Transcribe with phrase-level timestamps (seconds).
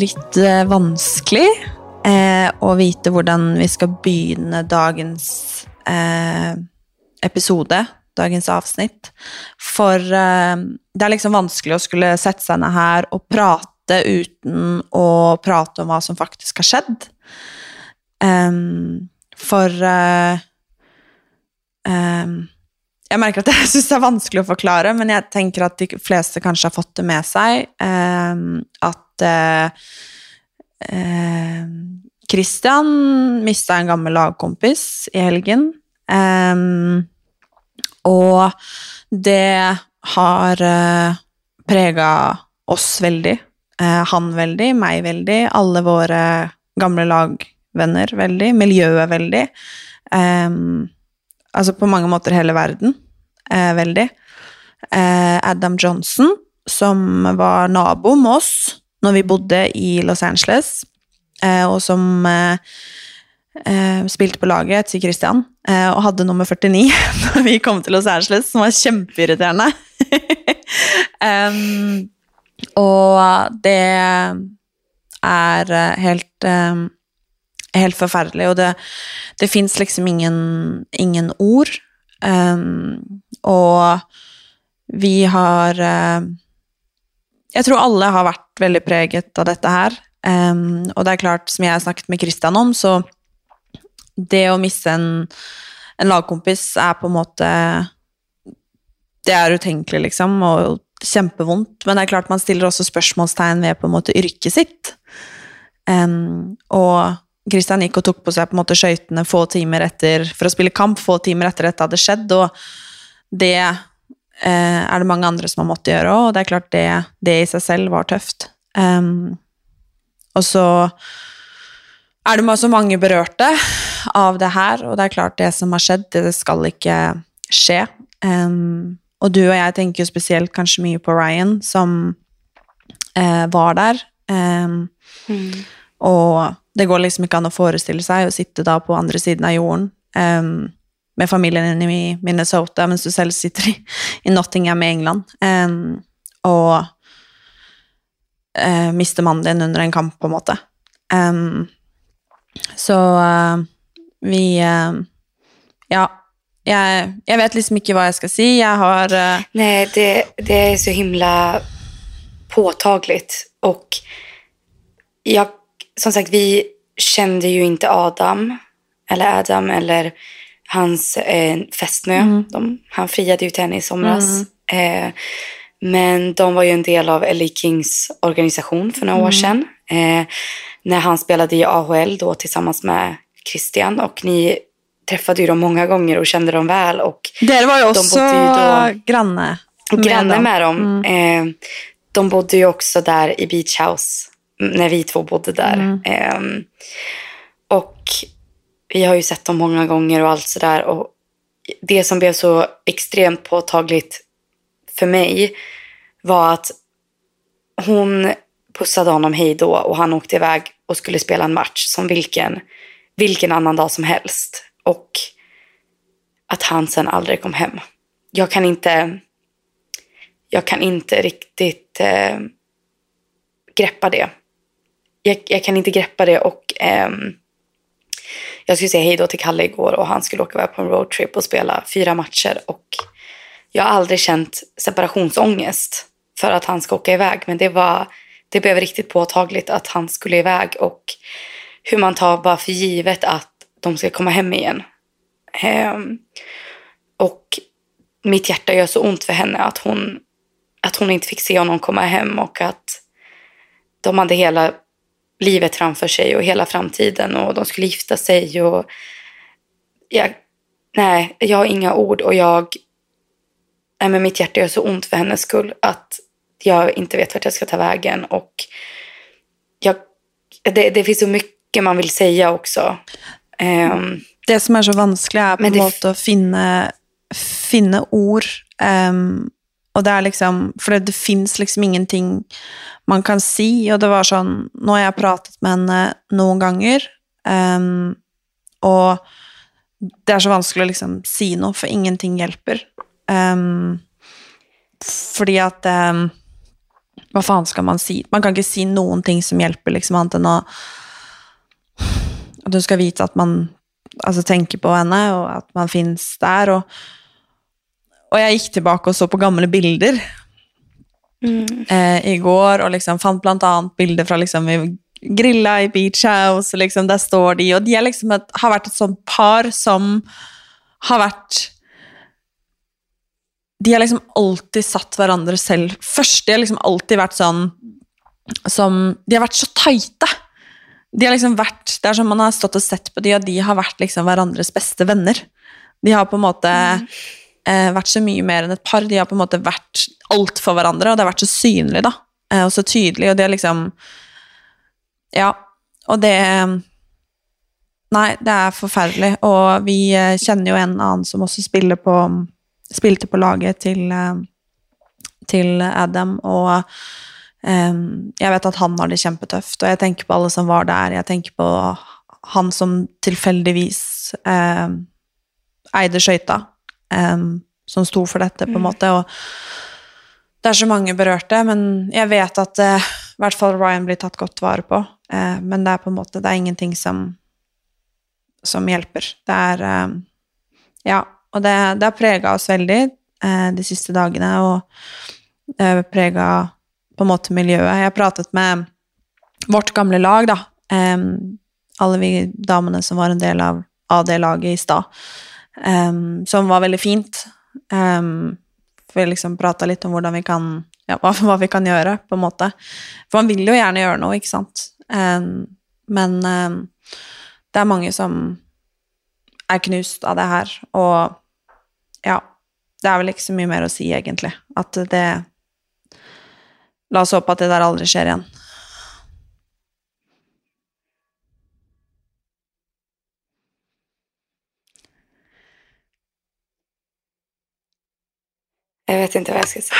[0.00, 1.48] litt eh, vanskelig
[2.06, 5.28] eh, å vite hvordan vi skal begynne dagens
[5.88, 6.52] eh,
[7.26, 7.82] episode,
[8.16, 9.12] dagens avsnitt.
[9.60, 10.56] For eh,
[10.96, 15.08] det er liksom vanskelig å skulle sette seg ned her og prate uten å
[15.42, 17.08] prate om hva som faktisk har skjedd.
[18.24, 20.40] Um, for uh,
[21.84, 22.38] um,
[23.06, 26.00] jeg merker at jeg syns det er vanskelig å forklare, men jeg tenker at de
[26.02, 27.68] fleste kanskje har fått det med seg.
[27.78, 29.66] Um, at Eh,
[30.88, 31.64] eh,
[32.30, 32.88] Christian
[33.44, 35.68] mista en gammel lagkompis i helgen.
[36.10, 36.56] Eh,
[38.06, 38.50] og
[39.10, 39.76] det
[40.16, 41.18] har eh,
[41.68, 42.10] prega
[42.66, 43.36] oss veldig.
[43.80, 46.20] Eh, han veldig, meg veldig, alle våre
[46.80, 49.42] gamle lagvenner veldig, miljøet veldig.
[50.14, 50.86] Em,
[51.56, 52.94] altså på mange måter hele verden
[53.50, 54.08] eh, veldig.
[54.90, 58.52] Eh, Adam Johnson, som var nabo med oss
[59.04, 60.84] når vi bodde i Los Angeles,
[61.44, 62.58] eh, og som eh,
[63.66, 66.90] eh spilte på laget til Christian, eh, og hadde nummer 49
[67.24, 69.70] når vi kom til Los Angeles, som var kjempeirriterende.
[71.30, 72.08] um,
[72.76, 73.80] og det
[75.22, 76.86] er eh, helt um,
[77.76, 78.72] helt forferdelig, og det,
[79.40, 80.38] det fins liksom ingen,
[80.92, 81.70] ingen ord.
[82.24, 84.00] Um, og
[84.96, 86.28] vi har uh,
[87.56, 89.92] jag tror alla har varit väldigt präget av detta här.
[90.50, 93.02] Um, och det är klart, som jag har snackat med Christian om, så
[94.16, 95.28] det att missa en,
[95.96, 97.86] en lagkompis är på en måte
[99.24, 101.82] Det är otänkligt liksom, och kämpevont.
[101.86, 104.94] Men det är klart man ställer också frågetecken med på måte yrket sitt.
[105.90, 107.12] Um, och
[107.50, 110.52] Christian gick och tog på sig på en måte skøytene få timmar efter, för att
[110.52, 112.32] spela kamp, få timmar efter att det hade skett.
[112.32, 112.50] Och
[113.30, 113.76] det
[114.44, 116.86] er det mange andre som har måttet gjøre òg, og det er klart det,
[117.24, 118.50] det i seg selv var tøft.
[118.76, 119.38] Um,
[120.36, 120.66] og så
[122.26, 123.48] er det så mange berørte
[124.14, 126.98] av det her, og det er klart det som har skjedd, det skal ikke
[127.48, 127.86] skje.
[128.24, 132.16] Um, og du og jeg tenker jo spesielt kanskje mye på Ryan, som
[133.16, 134.02] eh, var der.
[134.28, 134.90] Um,
[136.04, 139.46] og det går liksom ikke an å forestille seg å sitte da på andre siden
[139.48, 139.86] av jorden
[140.16, 140.72] em,
[141.16, 143.84] med familjen i Minnesota men Suzelle sitter i,
[144.22, 146.02] i Nottingham i England, Um,
[146.42, 146.76] och
[148.66, 150.58] uh, mister mannen din under en kamp, på en måte.
[151.14, 151.66] Um,
[152.76, 153.56] så uh,
[154.20, 154.92] vi uh,
[155.88, 156.24] Ja,
[156.62, 158.70] jag, jag vet liksom inte vad jag ska säga.
[158.70, 159.42] Jag har Uh...
[159.52, 161.60] Nej, det, det är så himla
[162.48, 163.46] påtagligt.
[163.60, 163.88] Och
[165.22, 165.48] jag,
[166.00, 166.64] som sagt, vi
[166.96, 168.58] kände ju inte Adam,
[169.10, 170.12] eller Adam, eller
[170.66, 172.42] hans eh, fästmö.
[172.50, 174.24] De, han friade ju till henne i somras.
[174.72, 175.08] Eh,
[175.80, 179.64] men de var ju en del av LA Kings organisation för några år sedan.
[179.90, 180.26] Eh,
[180.82, 183.16] när han spelade i AHL då tillsammans med
[183.50, 184.00] Christian.
[184.00, 184.58] Och ni
[185.08, 187.00] träffade ju dem många gånger och kände dem väl.
[187.00, 189.58] Och Dere var bodde ju då- granne.
[189.92, 190.42] med granne dem.
[190.42, 191.04] med dem.
[191.04, 191.44] Eh,
[192.12, 196.00] de bodde ju också där i Beach House mm, när vi två bodde där.
[196.04, 196.40] Eh,
[197.68, 198.02] och
[198.88, 200.84] vi har ju sett dem många gånger och allt sådär.
[200.84, 201.08] Och
[201.82, 204.20] det som blev så extremt påtagligt
[204.98, 205.56] för mig
[206.22, 206.70] var att
[207.86, 208.32] hon
[208.78, 212.60] pussade honom hej då och han åkte iväg och skulle spela en match som vilken,
[213.16, 214.64] vilken annan dag som helst.
[214.82, 215.10] Och
[216.46, 217.80] att han sen aldrig kom hem.
[218.30, 219.20] Jag kan inte,
[220.48, 222.38] jag kan inte riktigt eh,
[223.74, 224.30] greppa det.
[225.22, 227.34] Jag, jag kan inte greppa det och ehm,
[228.66, 230.88] jag skulle säga hej då till Kalle igår och han skulle åka iväg på en
[230.88, 232.84] roadtrip och spela fyra matcher och
[233.72, 236.06] jag har aldrig känt separationsångest
[236.40, 238.06] för att han ska åka iväg men det var
[238.48, 241.02] det blev riktigt påtagligt att han skulle iväg och
[241.82, 244.82] hur man tar bara för givet att de ska komma hem igen.
[245.62, 246.18] Ehm,
[247.16, 247.42] och
[248.24, 250.18] mitt hjärta gör så ont för henne att hon,
[250.80, 253.02] att hon inte fick se honom komma hem och att
[254.00, 254.74] de hade hela
[255.40, 258.84] livet framför sig och hela framtiden och de skulle gifta sig och
[260.08, 260.34] jag,
[260.96, 262.68] nej, jag har inga ord och jag,
[264.00, 266.20] nej men mitt hjärta gör så ont för hennes skull att
[266.62, 268.52] jag inte vet vart jag ska ta vägen och
[269.78, 269.96] jag,
[270.62, 272.96] det, det finns så mycket man vill säga också.
[273.58, 276.92] Ehm, Det som er så vanskelig, er på en måte å finne,
[277.34, 278.44] finne ord.
[278.82, 279.50] em,
[279.96, 282.44] och det är liksom för det, det liksom ingenting
[283.06, 283.92] man kan si.
[283.92, 287.02] Och det var sånn nu har jag pratat med henne några gånger.
[287.48, 288.14] Um,
[288.80, 289.26] och
[290.24, 292.80] det är så svårt att liksom säga något, för ingenting hjälper.
[293.30, 293.98] Um,
[295.36, 296.30] för att, um,
[297.32, 298.24] vad fan ska man si?
[298.30, 300.64] Man kan inte si någonting som hjälper, liksom, annet att,
[302.64, 303.68] att du ska veta att man
[304.24, 306.68] alltså, tänker på henne, och att man finns där.
[306.68, 306.82] Och
[308.32, 310.18] og jeg gikk tilbake og så på gamle bilder
[311.46, 314.68] eh, i går, og liksom fant blant annet bilder fra liksom
[315.36, 318.98] grilla i Beach House, liksom der står de, og de liksom et, har vært et
[318.98, 320.20] sånt par som
[321.06, 321.66] har vært
[323.84, 326.46] De har liksom alltid satt hverandre selv først.
[326.46, 327.66] De har liksom alltid vært sånn
[328.72, 330.28] som De har vært så tighte.
[331.12, 333.44] De har liksom vært, Det er som man har stått og sett på de, og
[333.44, 335.38] de har vært liksom hverandres beste venner.
[336.04, 336.72] De har på en måte
[337.66, 339.04] eh, vært så mye mer enn et par.
[339.06, 342.04] De har på en måte vært alt for hverandre, og det har vært så synlig
[342.06, 342.12] da,
[342.52, 343.30] eh, og så tydelig.
[343.32, 343.88] Og det liksom
[345.36, 345.52] Ja.
[346.08, 346.36] Og det
[348.14, 349.32] Nei, det er forferdelig.
[349.42, 352.14] Og vi eh, kjenner jo en annen som også spiller på
[352.86, 354.36] Spilte på laget til, eh,
[355.50, 356.84] til Adam, og
[357.66, 357.96] eh,
[358.38, 359.82] jeg vet at han har det kjempetøft.
[359.82, 361.16] Og jeg tenker på alle som var der.
[361.18, 361.66] Jeg tenker på
[362.54, 364.00] han som tilfeldigvis
[364.46, 364.86] eh,
[365.98, 366.60] eide skøyta,
[367.14, 367.36] eh,
[367.86, 369.10] som sto for dette, på en måte.
[369.10, 369.24] og
[370.66, 371.80] det er så mange berørte, men
[372.10, 374.98] jeg vet at eh, i hvert fall Ryan blir tatt godt vare på.
[375.30, 377.28] Eh, men det er på en måte det er ingenting som,
[378.66, 379.28] som hjelper.
[379.46, 380.16] Det er eh,
[381.06, 381.20] Ja,
[381.54, 386.48] og det, det har prega oss veldig eh, de siste dagene, og har prega
[387.16, 387.86] på en måte miljøet.
[387.86, 388.88] Jeg har pratet med
[389.70, 390.58] vårt gamle lag, da.
[390.90, 391.16] Eh,
[392.02, 395.06] alle vi damene som var en del av, av det laget i stad
[395.86, 397.46] um, som var väldigt fint.
[397.92, 398.56] Um,
[399.12, 402.18] för vi liksom prata lite om hvordan vi kan ja, vad, vad, vi kan göra
[402.18, 402.70] på en måte.
[403.30, 404.88] För man vill ju gärna göra något, inte sant.
[405.12, 405.66] Um,
[406.06, 406.88] men um,
[407.70, 408.56] det är många som
[409.68, 411.42] är knust av det här och
[412.22, 412.44] ja
[413.02, 414.54] Det är väl inte så mycket mer att säga egentligen.
[414.76, 415.44] Att det
[417.10, 418.44] Låt oss hoppas att det där aldrig sker igen.
[429.06, 429.98] Jag vet inte vad jag ska säga.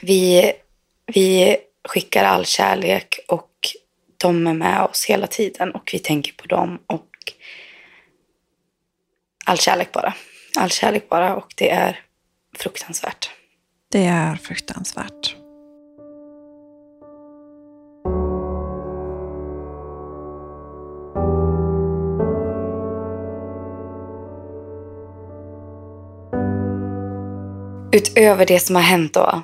[0.00, 0.52] Vi,
[1.06, 1.56] vi
[1.88, 3.50] skickar all kärlek och
[4.16, 7.08] de är med oss hela tiden och vi tänker på dem och
[9.46, 10.14] all kärlek bara.
[10.58, 12.00] All kärlek bara och det är
[12.58, 13.30] fruktansvärt.
[13.92, 15.41] det er fruktansvært.
[28.02, 29.42] Utöver det som har hänt då,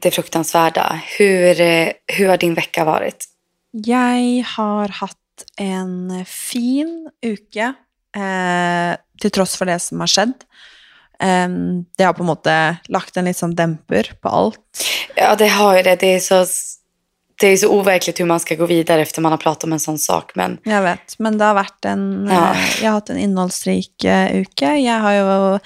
[0.00, 3.24] det fruktansvärda, hur, eh, hur har din vecka varit?
[3.72, 5.16] Jeg har hatt
[5.56, 7.72] en fin uke,
[8.16, 10.32] eh, til tross for det som har skjedd.
[11.20, 12.54] Em, det har på en måte
[12.88, 14.84] lagt en litt sånn demper på alt.
[15.16, 15.96] Ja, det har ju det.
[16.00, 16.46] Det är så,
[17.40, 19.80] det är så overkligt hur man ska gå vidare efter man har pratat om en
[19.80, 20.32] sån sak.
[20.34, 22.50] Men Jeg vet, men det har vært en Ja.
[22.52, 24.72] eh, Jeg har hatt en innholdsrik eh, uke.
[24.76, 25.58] Jeg har jo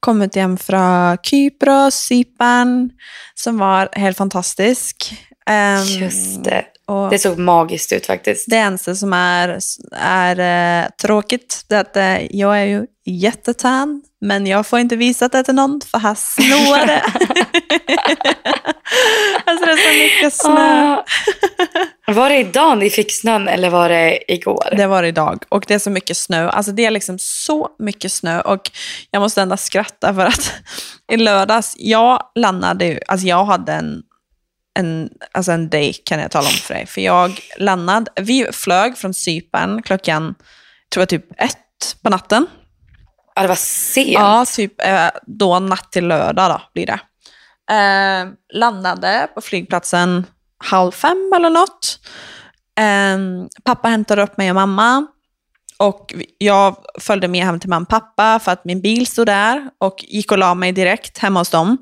[0.00, 2.90] kommet hjem fra Kypros, Cypern,
[3.34, 5.12] som var helt fantastisk.
[5.46, 6.64] Em, just det.
[6.88, 8.50] Og Det såg magiskt ut faktiskt.
[8.50, 9.58] Det eneste som er,
[9.92, 15.28] er eh, tråkigt, är att eh, jag är ju jättetan, men jag får inte visa
[15.28, 17.02] det till någon, för här snöar det.
[19.44, 20.96] alltså det är så mycket snö.
[20.96, 21.04] Ah.
[22.12, 24.68] Var det idag ni fick snön eller var det igår?
[24.76, 26.48] Det var idag, och det är så mycket snö.
[26.48, 28.70] Alltså det är liksom så mycket snö, och
[29.10, 30.52] jag måste ändå skratta för att
[31.12, 34.02] i lördags, jag landade ju, alltså jag hade en
[34.74, 36.86] en, alltså en day kan jag tala om för dig.
[36.86, 40.34] För jag landade, vi flög från Cypern klockan,
[40.92, 42.46] tror jag typ ett på natten.
[43.34, 44.08] Ja, det var sent.
[44.08, 47.00] Ja, typ eh, då natt till lördag då, blir det.
[47.74, 50.26] Eh, landade på flygplatsen
[50.64, 51.98] halv fem eller något.
[52.78, 53.18] Eh,
[53.64, 55.06] pappa hämtade upp mig och mamma.
[55.76, 59.70] Och jag följde med hem till mamma och pappa för att min bil stod där
[59.78, 61.78] och gick och la mig direkt hemma hos dem.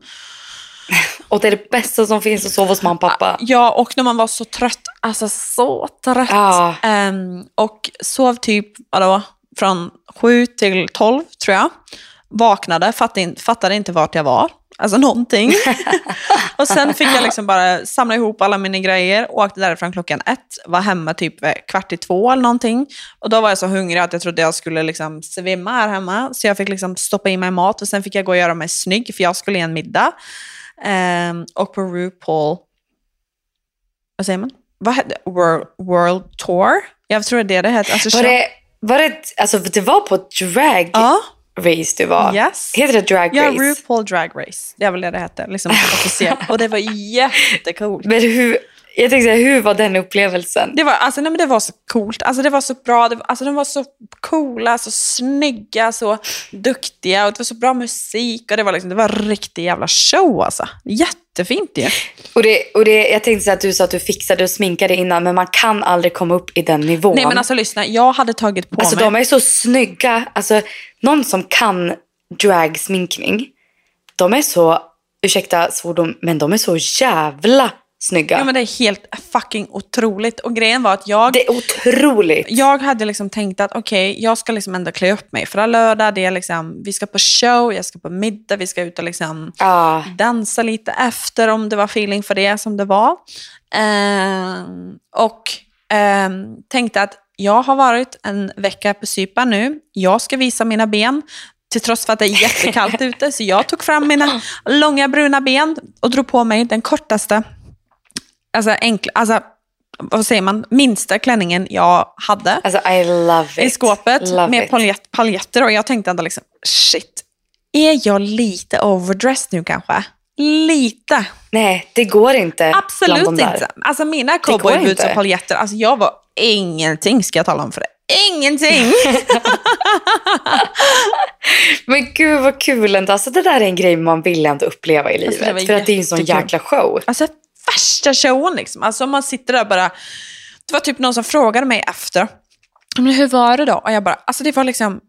[1.28, 3.36] Och det är det bästa som finns att sova hos mamma och pappa.
[3.40, 6.30] Ja, och när man var så trött, alltså så trött.
[6.30, 6.74] Ja.
[6.82, 9.22] Ehm, och sov typ, vadå,
[9.58, 9.90] från
[10.20, 11.70] sju till tolv tror jag.
[12.28, 14.50] Vaknade, fattade, fattade inte vart jag var.
[14.78, 15.52] Alltså någonting.
[16.56, 20.38] och sen fick jag liksom bara samla ihop alla mina grejer, åkte därifrån klockan ett,
[20.66, 21.34] var hemma typ
[21.68, 22.86] kvart i två eller någonting.
[23.18, 26.30] Och då var jag så hungrig att jag trodde jag skulle liksom svimma här hemma.
[26.32, 28.54] Så jag fick liksom stoppa i mig mat och sen fick jag gå och göra
[28.54, 30.12] mig snygg för jag skulle ge en middag.
[30.82, 32.56] Ehm, och på RuPaul,
[34.16, 34.50] vad säger man?
[34.78, 36.72] Vad hette World, World Tour?
[37.06, 37.92] Jag tror det är det heter.
[37.92, 38.46] Alltså, Var det,
[38.80, 40.90] var det, alltså det var på drag?
[40.92, 41.20] Ja,
[41.58, 42.34] race du var.
[42.34, 42.72] Yes.
[42.76, 43.62] Heter det drag Ja, race?
[43.62, 44.74] RuPaul Drag Race.
[44.76, 45.46] Det är väl det det hette.
[45.46, 45.72] Liksom,
[46.48, 48.04] och det var jättecoolt.
[48.06, 48.58] Men hur,
[48.98, 50.72] jag tänkte säga, hur var den upplevelsen?
[50.74, 52.22] Det var, alltså, nej, men det var så coolt.
[52.22, 53.08] Alltså, det var så bra.
[53.08, 53.84] Det var, alltså, de var så
[54.20, 56.18] coola, så snygga, så
[56.50, 57.26] duktiga.
[57.26, 58.50] Och det var så bra musik.
[58.50, 60.42] Och det var, liksom, det var en riktig jävla show.
[60.42, 60.68] Alltså.
[60.84, 61.88] Jättefint ju.
[62.32, 64.94] Och det, och det, jag tänkte säga att du sa att du fixade och sminkade
[64.94, 67.14] innan, men man kan aldrig komma upp i den nivån.
[67.16, 69.04] Nej men alltså lyssna, jag hade tagit på Alltså mig...
[69.04, 70.24] de är så snygga.
[70.32, 70.60] Alltså
[71.02, 71.92] någon som kan
[72.40, 73.46] dragsminkning,
[74.16, 74.78] de är så,
[75.22, 78.38] ursäkta svordom, men de är så jävla snygga.
[78.38, 80.40] Ja men det är helt fucking otroligt.
[80.40, 81.32] Och grejen var att jag...
[81.32, 82.46] Det är otroligt.
[82.50, 85.46] Jag hade liksom tänkt att okej, jag ska liksom ändå klä upp mig.
[85.46, 88.82] För lördag, det är liksom, vi ska på show, jag ska på middag, vi ska
[88.82, 90.04] ut och liksom Ja.
[90.18, 93.16] dansa lite efter om det var feeling för det som det var.
[93.74, 95.42] Ehm, och
[95.92, 99.78] ehm, tänkte att jag har varit en vecka på Cypern nu.
[99.92, 101.22] Jag ska visa mina ben.
[101.72, 103.32] Till trots för att det är jättekallt ute.
[103.32, 107.42] Så jag tog fram mina långa bruna ben och drog på mig den kortaste,
[108.56, 109.40] alltså, enkla, alltså
[109.98, 115.62] vad säger man, minsta klänningen jag hade Alltså I i skåpet Love med paljett, paljetter
[115.62, 117.22] och jag tänkte ändå liksom, shit,
[117.72, 120.04] är jag lite overdressed nu kanske?
[120.38, 121.26] Lite.
[121.52, 123.68] Nej, det går inte Absolut de inte.
[123.80, 126.10] Alltså mina cowboyboots och paljetter, alltså jag var
[126.40, 127.86] ingenting ska jag tala om för det.
[128.32, 128.92] Ingenting!
[131.86, 133.12] Men gud vad kul ändå.
[133.12, 135.28] Alltså det där är en grej man vill ändå uppleva i livet.
[135.28, 137.00] Alltså, det var för att det är en sån jäkla show.
[137.04, 137.26] alltså
[137.72, 138.82] värsta showen liksom.
[138.82, 139.88] Alltså man sitter där bara,
[140.66, 142.28] det var typ någon som frågade mig efter,
[142.98, 143.74] men hur var det då?
[143.74, 145.00] Och jag bara, alltså det var liksom,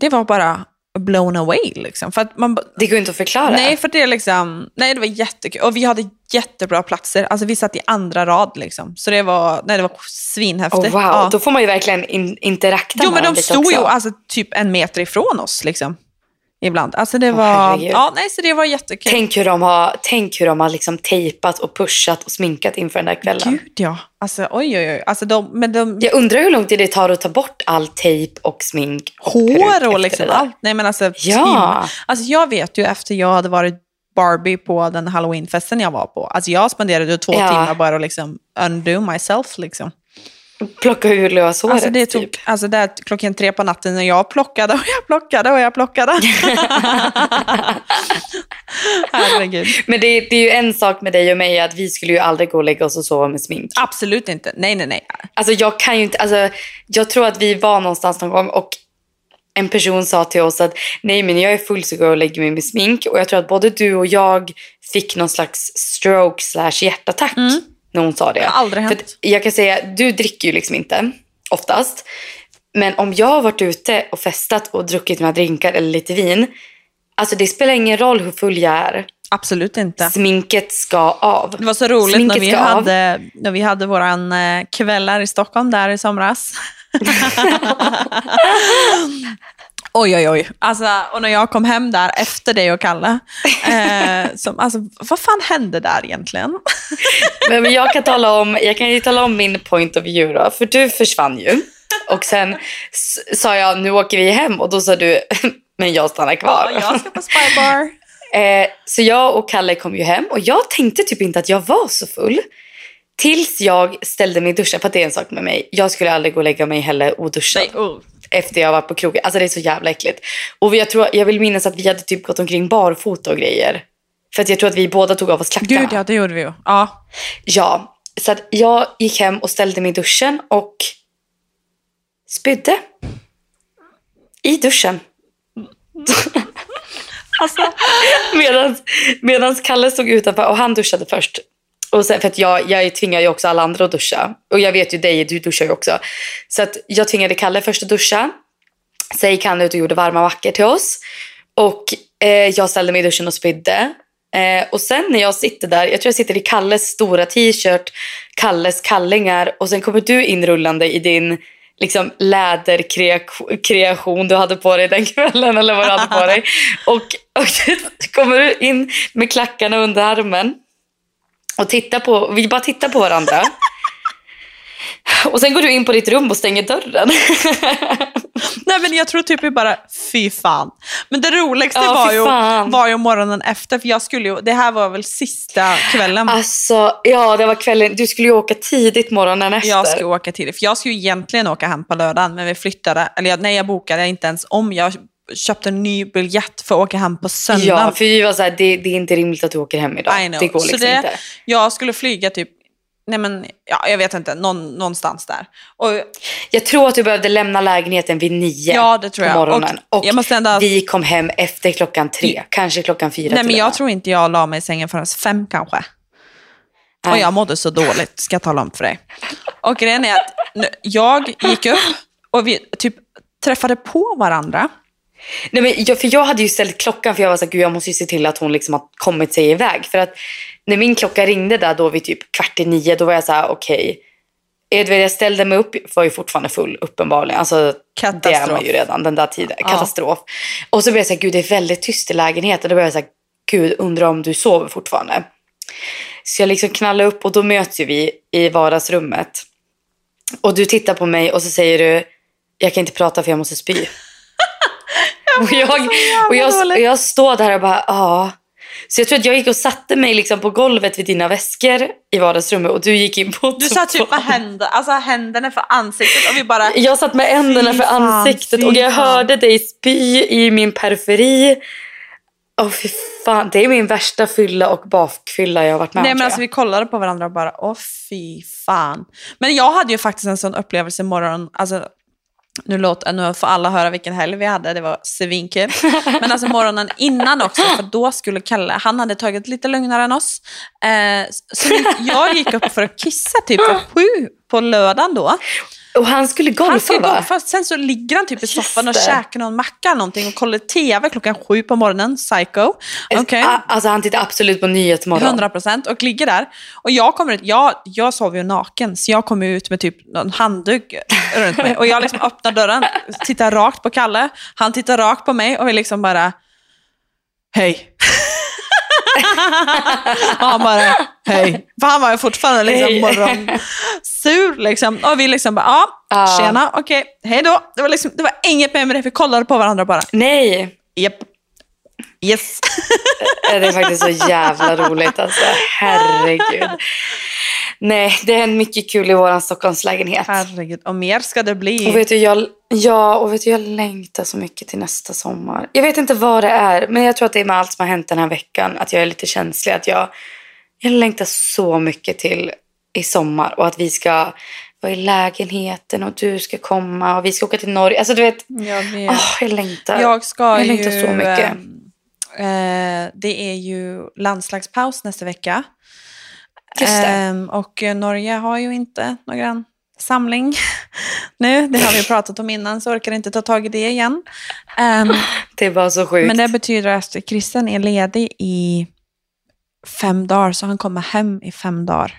[0.00, 0.64] det var bara
[0.98, 2.12] blown away liksom.
[2.12, 3.50] För att man, Det går inte att förklara.
[3.50, 5.62] Nej, för det liksom, nej det var jättekul.
[5.62, 7.24] Och vi hade jättebra platser.
[7.24, 8.96] Alltså vi satt i andra rad liksom.
[8.96, 10.84] Så det var, nej det var svinhäftigt.
[10.84, 11.28] Oh, wow, Ja.
[11.32, 13.84] då får man ju verkligen in, interakta Jo med men dem de stod ju också.
[13.88, 15.96] alltså, typ en meter ifrån oss liksom.
[16.64, 16.94] Ibland.
[16.94, 17.90] Alltså det var, herregud.
[17.92, 19.12] ja nej så det var jättekul.
[19.12, 22.98] Tänk hur de har, tänk hur de har liksom tejpat och pushat och sminkat inför
[22.98, 23.50] den där kvällen.
[23.62, 23.98] Gud ja.
[24.20, 25.02] Alltså oj oj oj.
[25.06, 27.88] Alltså de, men de, Jag undrar hur lång tid det tar att ta bort all
[27.88, 30.56] tejp och smink och hår och liksom allt.
[30.62, 31.04] Nej men alltså.
[31.16, 31.82] Ja.
[31.84, 31.90] Tim.
[32.06, 33.74] Alltså jag vet ju efter jag hade varit
[34.16, 36.26] Barbie på den halloweenfesten jag var på.
[36.26, 37.48] Alltså jag spenderade två Ja.
[37.48, 39.90] timmar bara att liksom undo myself liksom.
[40.66, 42.30] Plocka ur löshåret Alltså det tog, typ.
[42.44, 46.12] alltså där klockan tre på natten och jag plockade och jag plockade och jag plockade.
[49.12, 49.66] Herregud.
[49.86, 52.18] Men det, det är ju en sak med dig och mig att vi skulle ju
[52.18, 53.70] aldrig gå och lägga oss och sova med smink.
[53.80, 54.52] Absolut inte.
[54.56, 55.06] Nej, nej, nej.
[55.34, 56.48] Alltså jag kan ju inte, alltså
[56.86, 58.68] jag tror att vi var någonstans någon gång och
[59.54, 62.10] en person sa till oss att nej men när jag är full så går jag
[62.12, 64.52] och lägger mig med smink och jag tror att både du och jag
[64.92, 67.34] fick någon slags stroke slash hjärtattack
[67.92, 68.40] när hon sa det.
[68.40, 69.00] Det har aldrig För hänt.
[69.02, 71.10] att jag kan säga, du dricker ju liksom inte
[71.50, 72.04] oftast.
[72.74, 76.46] Men om jag har varit ute och festat och druckit några drinkar eller lite vin,
[77.14, 79.06] alltså det spelar ingen roll hur full jag är.
[79.30, 80.10] Absolut inte.
[80.10, 81.54] Sminket ska av.
[81.58, 82.64] Det var så roligt när vi, ska av.
[82.64, 86.52] hade, när vi hade våran eh, kvällar i Stockholm där i somras.
[89.92, 90.48] oj, oj, oj.
[90.58, 93.18] Alltså, och när jag kom hem där efter dig och Kalle.
[93.62, 94.78] Eh, som, alltså,
[95.10, 96.58] vad fan hände där egentligen?
[97.48, 100.38] Men men jag kan, tala om, jag kan ju tala om min point of view
[100.38, 101.62] då, för du försvann ju.
[102.10, 102.56] Och sen
[103.34, 105.20] sa jag, nu åker vi hem och då sa du,
[105.78, 106.70] men jag stannar kvar.
[106.74, 107.90] Ja, jag ska på Spy Bar.
[108.40, 111.60] Eh, så jag och Kalle kom ju hem och jag tänkte typ inte att jag
[111.60, 112.40] var så full.
[113.16, 115.68] Tills jag ställde mig i duschen, för det är en sak med mig.
[115.72, 117.98] Jag skulle aldrig gå och lägga mig heller oduschad Nej, oh.
[118.32, 119.20] Efter jag var på krogen.
[119.24, 120.20] Alltså det är så jävla äckligt.
[120.58, 123.84] Och jag, tror, jag vill minnas att vi hade typ gått omkring barfota och grejer.
[124.34, 125.80] För att jag tror att vi båda tog av oss klackarna.
[125.80, 126.52] Gud ja, det gjorde vi ju.
[126.64, 127.06] Ja.
[127.44, 130.76] Ja, så att jag gick hem och ställde mig i duschen och
[132.28, 132.78] spydde.
[134.42, 135.00] I duschen.
[137.40, 137.62] Alltså,
[139.22, 141.38] Medan Kalle stod utanför och han duschade först.
[141.92, 144.34] Och sen, för att jag, jag tvingar ju också alla andra att duscha.
[144.50, 145.98] Och jag vet ju dig, du duschar ju också.
[146.48, 148.30] Så att jag tvingade Kalle först att duscha.
[149.16, 151.00] Sen gick han ut och gjorde varma mackor till oss.
[151.56, 151.84] Och
[152.24, 153.94] eh, jag ställde mig i duschen och spydde.
[154.36, 157.92] Eh, och sen när jag sitter där, jag tror jag sitter i Kalles stora t-shirt,
[158.34, 161.38] Kalles kallingar och sen kommer du inrullande i din
[161.80, 166.44] liksom, läderkreation du hade på dig den kvällen eller vad du hade på dig.
[166.86, 167.02] Och,
[167.40, 167.46] och
[168.12, 170.54] kommer du in med klackarna under armen
[171.58, 173.42] och tittar på, vi bara tittar på varandra.
[175.24, 177.08] Och sen går du in på ditt rum och stänger dörren.
[178.66, 179.76] nej men jag tror typ bara,
[180.12, 180.70] fy fan.
[181.08, 184.52] Men det roligaste Ja, var, ju, var ju morgonen efter, för jag skulle ju, det
[184.52, 186.28] här var väl sista kvällen.
[186.28, 187.96] Alltså, ja det var kvällen.
[187.96, 189.70] Du skulle ju åka tidigt morgonen efter.
[189.70, 190.58] Jag ska åka det.
[190.58, 193.08] För jag skulle ju egentligen åka hem på lördagen, men vi flyttade.
[193.16, 194.72] Eller jag, nej, jag bokade inte ens om.
[194.72, 194.92] Jag
[195.34, 197.64] köpt en ny biljett för att åka hem på söndag.
[197.64, 199.98] Ja, för vi var så här, det, det är inte rimligt att du åker hem
[199.98, 200.24] idag.
[200.24, 200.40] I know.
[200.40, 201.10] Det går Så liksom det- inte.
[201.44, 202.48] Jag skulle flyga typ,
[203.06, 205.46] nej men, ja, jag vet inte, någon, någonstans där.
[205.76, 205.90] Och,
[206.50, 209.36] Jag tror att du behövde lämna lägenheten vid nio ja, det tror på jag.
[209.38, 209.78] morgonen.
[209.88, 213.52] Och, jag måste ändå, vi kom hem efter klockan tre, kanske klockan fyra nej men
[213.54, 215.84] och jag tror inte jag la mig i sängen förrän fem kanske.
[217.10, 218.98] Och jag mådde så dåligt, ska jag tala om för dig.
[219.60, 220.34] Och grejen är att
[220.82, 221.78] jag gick upp
[222.30, 222.94] och vi typ
[223.44, 224.68] träffade på varandra.
[225.50, 227.72] Nej, men jag, för jag hade ju ställt klockan för jag var så här, jag
[227.72, 229.84] måste ju se till att hon liksom har kommit sig iväg.
[229.84, 230.14] För att
[230.66, 233.32] när min klocka ringde där då vid typ kvart i nio, då var jag så
[233.32, 234.00] här, okej.
[234.74, 234.98] Okay.
[234.98, 237.38] Jag ställde mig upp, var ju fortfarande full uppenbarligen.
[237.38, 238.50] Alltså, Det är Katastrof.
[238.50, 239.56] man ju redan den där tiden.
[239.58, 239.68] Ja.
[239.68, 240.18] Katastrof.
[240.70, 242.68] Och så blev jag så här, gud det är väldigt tyst i lägenheten.
[242.68, 243.08] Då blev jag så här,
[243.50, 245.24] gud undrar om du sover fortfarande.
[246.24, 249.42] Så jag liksom knallade upp och då möts ju vi i vardagsrummet.
[250.40, 252.04] Och du tittar på mig och så säger du,
[252.58, 253.86] jag kan inte prata för jag måste spy.
[255.40, 255.88] och, jag,
[256.28, 258.32] och, jag, och jag står där och bara, ja.
[258.88, 261.88] Så jag tror att jag gick och satte mig liksom på golvet vid dina väskor
[262.10, 265.64] i vardagsrummet och du gick in på Du satt typ med händer, alltså händerna för
[265.68, 266.76] ansiktet och vi bara...
[266.76, 269.04] Jag satt med händerna för fan, ansiktet och jag fan.
[269.04, 271.56] hörde dig spy i min periferi.
[272.60, 272.88] Åh fy
[273.24, 276.18] fan, det är min värsta fylla och bakfylla jag har varit med Nej om men
[276.18, 277.76] tror alltså vi kollade på varandra och bara, åh
[278.10, 279.04] fy fan.
[279.38, 281.88] Men jag hade ju faktiskt en sån upplevelse imorgon, alltså
[282.64, 285.70] nu, låter, nu får alla höra vilken helg vi hade, det var svinkul.
[286.20, 290.12] Men alltså morgonen innan också, för då skulle Kalle, han hade tagit lite lugnare än
[290.12, 290.40] oss.
[290.84, 295.38] Eh, så jag gick upp för att kissa typ sju på lördagen då.
[295.94, 297.22] Och han skulle golfa Han va?
[297.22, 300.34] fast sen så ligger han typ i soffan och käkar någon macka eller någonting och
[300.34, 302.72] kollar tv klockan sju på morgonen, psycho.
[303.46, 305.26] A- Alltså han tittar absolut på Nyhetsmorgon.
[305.28, 306.48] 100 procent och ligger där.
[306.82, 310.14] Och jag kommer ut, jag, jag sover ju naken, så jag kommer ut med typ
[310.14, 310.94] någon handduk
[311.36, 311.76] runt mig.
[311.76, 312.84] Och jag liksom öppnar dörren,
[313.24, 316.32] tittar rakt på Kalle, han tittar rakt på mig och vi liksom bara,
[317.56, 317.88] hej.
[320.40, 320.96] Och han bara,
[321.26, 321.66] hej.
[321.80, 324.98] För han var ju fortfarande liksom morgonsur liksom.
[325.04, 327.60] Och vi liksom bara, ja, tjena, okej, hej då.
[327.76, 330.00] Det var, liksom, det var inget mer med det, vi kollade på varandra bara.
[330.12, 331.14] Nej, Japp.
[332.22, 332.60] Yes.
[333.50, 335.44] det är faktiskt så jävla roligt alltså.
[335.80, 336.70] Herregud.
[337.78, 340.26] Nej, det händer mycket kul i våran Stockholmslägenhet.
[340.26, 341.90] Herregud, och mer ska det bli.
[341.90, 345.68] Och vet du, jag, ja, och vet du, jag längtar så mycket till nästa sommar.
[345.72, 347.82] Jag vet inte vad det är, men jag tror att det är med allt som
[347.82, 348.78] har hänt den här veckan.
[348.78, 349.72] Att jag är lite känslig.
[349.72, 350.08] Att jag,
[350.78, 352.52] jag längtar så mycket till
[352.98, 353.54] i sommar.
[353.58, 354.32] Och att vi ska
[354.80, 357.98] vara i lägenheten och du ska komma och vi ska åka till Norge.
[357.98, 359.10] Alltså du vet, Jag vet.
[359.10, 360.00] åh, jag längtar.
[360.00, 360.66] Jag ska Jag ju...
[360.66, 361.50] längtar så mycket.
[362.38, 365.62] Eh, det är ju landslagspaus nästa vecka.
[366.80, 369.64] Ehm, och eh, Norge har ju inte någon
[369.98, 370.54] samling
[371.38, 371.68] nu.
[371.68, 374.22] Det har vi pratat om innan, så orkar inte ta tag i det igen.
[374.78, 375.12] Ehm,
[375.56, 376.26] Det bara så sjukt.
[376.26, 378.86] men det betyder att Christian är ledig i
[380.00, 382.18] fem dagar, så han kommer hem i fem dagar.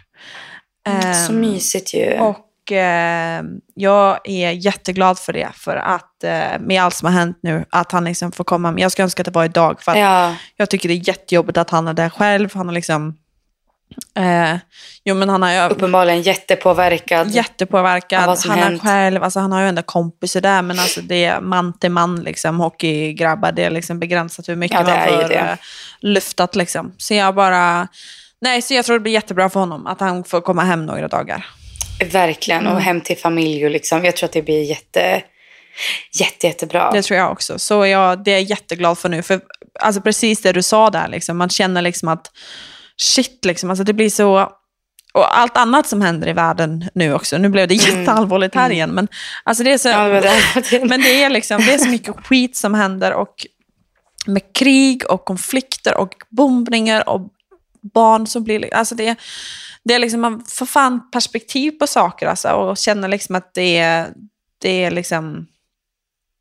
[1.27, 2.19] så Ehm, mysigt ju.
[2.19, 2.37] Och
[2.71, 3.41] eh,
[3.75, 7.91] jag är jätteglad för det, för att eh, med allt som har hänt nu, att
[7.91, 8.71] han liksom får komma.
[8.71, 11.57] Men jag skulle önska att det var idag, för ja, jag tycker det är jättejobbigt
[11.57, 12.49] att han är där själv.
[12.53, 13.17] Han har liksom,
[14.17, 14.55] eh,
[15.03, 17.29] jo men han har uppenbarligen jättepåverkad.
[17.31, 18.21] jättepåverkad.
[18.21, 18.81] av vad som Han är hänt.
[18.81, 22.15] själv, alltså han har ju ändå kompisar där, men alltså det är man till man,
[22.23, 25.35] liksom, hockeygrabbar, det är liksom begränsat hur mycket Ja, man är får det.
[25.35, 25.55] eh,
[25.99, 26.55] lyftat.
[26.55, 26.93] Liksom.
[26.97, 27.87] Så jag bara,
[28.41, 31.07] nej, så jag tror det blir jättebra för honom att han får komma hem några
[31.07, 31.45] dagar.
[31.99, 32.61] Verkligen.
[32.61, 32.73] Mm.
[32.73, 33.65] Och hem till familj.
[33.65, 34.05] Och liksom.
[34.05, 35.23] Jag tror att det blir jätte,
[36.19, 36.91] jätte, jättebra.
[36.91, 37.59] Det tror jag också.
[37.59, 39.21] Så jag, det är jag jätteglad för nu.
[39.21, 39.41] För
[39.79, 42.31] alltså precis det du sa där, liksom, man känner liksom att
[42.97, 44.51] shit, liksom, alltså det blir så...
[45.13, 47.37] Och allt annat som händer i världen nu också.
[47.37, 48.89] Nu blev det jätteallvarligt här igen.
[48.89, 49.07] Men,
[49.43, 50.13] alltså det är så, Mm.
[50.13, 50.85] Ja, det det.
[50.89, 53.13] men det är, liksom, det är så mycket skit som händer.
[53.13, 53.47] Och
[54.25, 57.21] med krig och konflikter och bombningar och
[57.93, 58.73] barn som blir...
[58.73, 59.15] Alltså det,
[59.83, 63.77] det är liksom, man får fan perspektiv på saker alltså, och känner liksom att det
[63.77, 64.13] är,
[64.57, 65.47] det är liksom...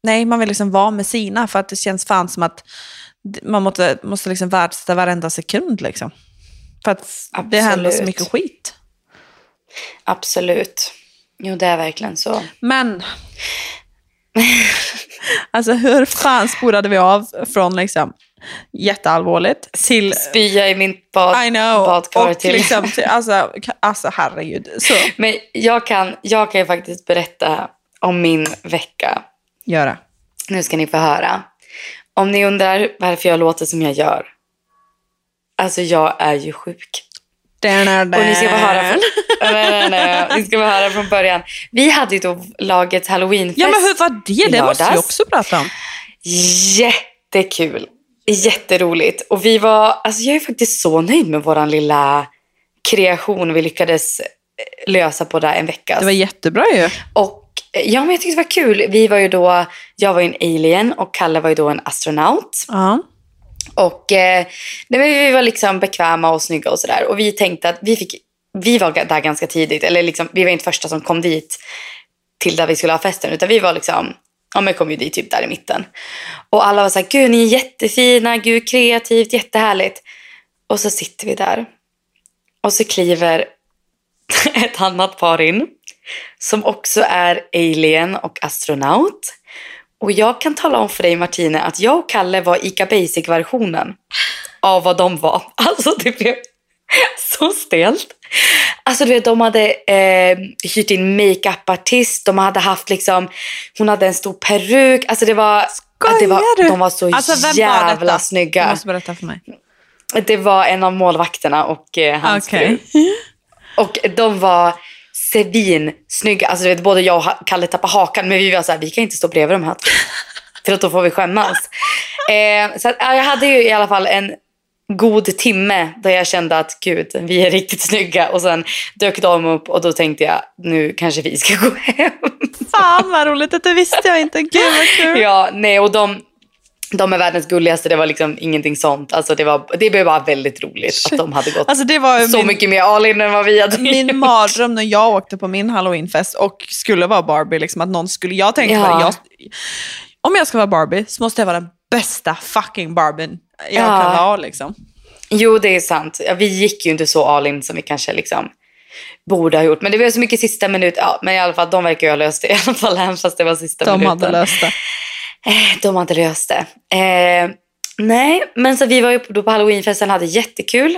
[0.02, 2.64] Nej, man vill liksom vara med sina för att det känns fan som att
[3.42, 5.80] man måste, måste liksom värdesätta varenda sekund.
[5.80, 6.10] Liksom.
[6.84, 8.06] För att det händer så Absolut.
[8.06, 8.74] mycket skit.
[10.04, 10.92] Absolut.
[11.38, 12.42] Jo, det är verkligen så.
[12.60, 13.02] Men,
[15.50, 18.12] alltså hur fan spolade vi av från liksom
[18.72, 22.52] jätteallvarligt till Spya i min bad, I know, badkar och till.
[22.52, 24.68] liksom till, alltså, alltså herregud.
[24.78, 29.22] Så, Men jag kan, jag kan ju faktiskt berätta om min vecka.
[29.64, 29.96] göra.
[30.48, 31.42] Nu ska ni få höra.
[32.14, 34.26] Om ni undrar varför jag låter som jag gör.
[35.58, 37.08] Alltså jag är ju sjuk.
[37.64, 39.00] Och ni ska få höra från,
[39.52, 40.26] nej, nej, nej.
[40.36, 41.42] Ni ska få höra från början.
[41.70, 43.58] Vi hade ju då lagets halloweenfest.
[43.58, 44.48] Ja men hur var det?
[44.58, 45.68] Det måste vi också prata om.
[46.22, 47.86] jättekul.
[48.26, 49.22] Jätteroligt.
[49.30, 52.26] Och vi var, alltså jag är faktiskt så nöjd med våran lilla
[52.90, 54.26] kreation vi lyckades eh,
[54.86, 55.96] lösa på där en vecka.
[55.98, 56.88] Det var jättebra ju.
[57.12, 58.86] Och eh, ja, men jag tyckte det var kul.
[58.88, 61.80] Vi var ju då, jag var ju en alien och Kalle var ju då en
[61.84, 62.64] astronaut.
[62.68, 63.02] Ja.
[63.74, 64.46] Och eh,
[64.88, 67.06] vi var liksom bekväma och snygga och sådär.
[67.08, 68.14] Och vi tänkte att vi fick,
[68.58, 69.84] vi var där ganska tidigt.
[69.84, 71.58] Eller liksom, vi var inte första som kom dit
[72.38, 73.32] till där vi skulle ha festen.
[73.32, 74.14] Utan vi var liksom,
[74.54, 75.84] ja men kom ju dit typ där i mitten.
[76.50, 80.02] Och alla var så här, gud ni är jättefina, gud kreativt, jättehärligt.
[80.66, 81.66] Och så sitter vi där.
[82.60, 83.44] Och så kliver
[84.54, 85.68] ett annat par in.
[86.38, 89.34] Som också är alien och astronaut.
[89.98, 93.94] Och jag kan tala om för dig Martine att jag och Kalle var Ica Basic-versionen
[94.60, 95.42] av vad de var.
[95.54, 96.34] Alltså det blev
[97.18, 98.06] så stelt.
[98.84, 100.38] Alltså du vet, de hade eh,
[100.74, 103.28] hyrt in makeup-artist, de hade haft liksom,
[103.78, 105.04] hon hade en stor peruk.
[105.08, 105.66] Alltså det var,
[105.98, 106.68] Skojar det var du?
[106.68, 108.18] de var så Alltså, vem var jävla detta?
[108.18, 108.68] Du snygga.
[108.70, 109.40] måste berätta för mig.
[110.26, 112.78] Det var en av målvakterna och eh, hans Okej.
[112.92, 113.08] fru.
[113.76, 114.74] Och de var
[115.12, 116.46] svinsnygga.
[116.46, 118.90] Alltså du vet, både jag och Kalle tappade hakan men vi var så här, vi
[118.90, 119.76] kan inte stå bredvid de här.
[120.66, 121.70] För att då får vi skämmas.
[122.30, 124.30] Eh, så att, ja, jag hade ju i alla fall en
[124.96, 128.28] god timme där jag kände att gud, vi är riktigt snygga.
[128.28, 132.10] Och sen dök de upp och då tänkte jag, nu kanske vi ska gå hem.
[132.70, 134.42] Fan vad roligt, det visste jag inte.
[134.42, 135.18] Gud vad kul.
[135.20, 136.20] ja, nej och de,
[136.92, 139.12] de är världens gulligaste, det var liksom ingenting sånt.
[139.12, 142.20] Alltså det, var, det blev bara väldigt roligt att de hade gått Alltså det var
[142.20, 145.14] ju så min, mycket mer all in än vad vi hade min mardröm när jag
[145.14, 147.58] åkte på min halloweenfest och skulle vara Barbie.
[147.58, 148.82] Liksom, att någon skulle, jag tänkte Ja.
[148.88, 149.14] bara, jag,
[150.28, 153.38] om jag ska vara Barbie så måste jag vara den bästa fucking Barbien
[153.70, 154.00] jag Ja.
[154.02, 154.36] kan vara.
[154.36, 154.74] Liksom.
[155.30, 156.20] Jo, det är sant.
[156.26, 158.48] Ja, vi gick ju inte så all in som vi kanske liksom
[159.30, 159.82] borde ha gjort.
[159.82, 160.94] Men det var så mycket sista minut.
[160.96, 163.16] Ja, men i alla fall, de verkar ju ha löst det i alla fall, även
[163.16, 164.08] fast det var sista De minuten.
[164.22, 164.66] hade löst det.
[165.50, 166.48] Eh, De hade löst
[166.90, 166.96] det.
[166.98, 167.50] Eh,
[167.98, 170.94] nej, men så vi var ju då på halloweenfesten och hade jättekul.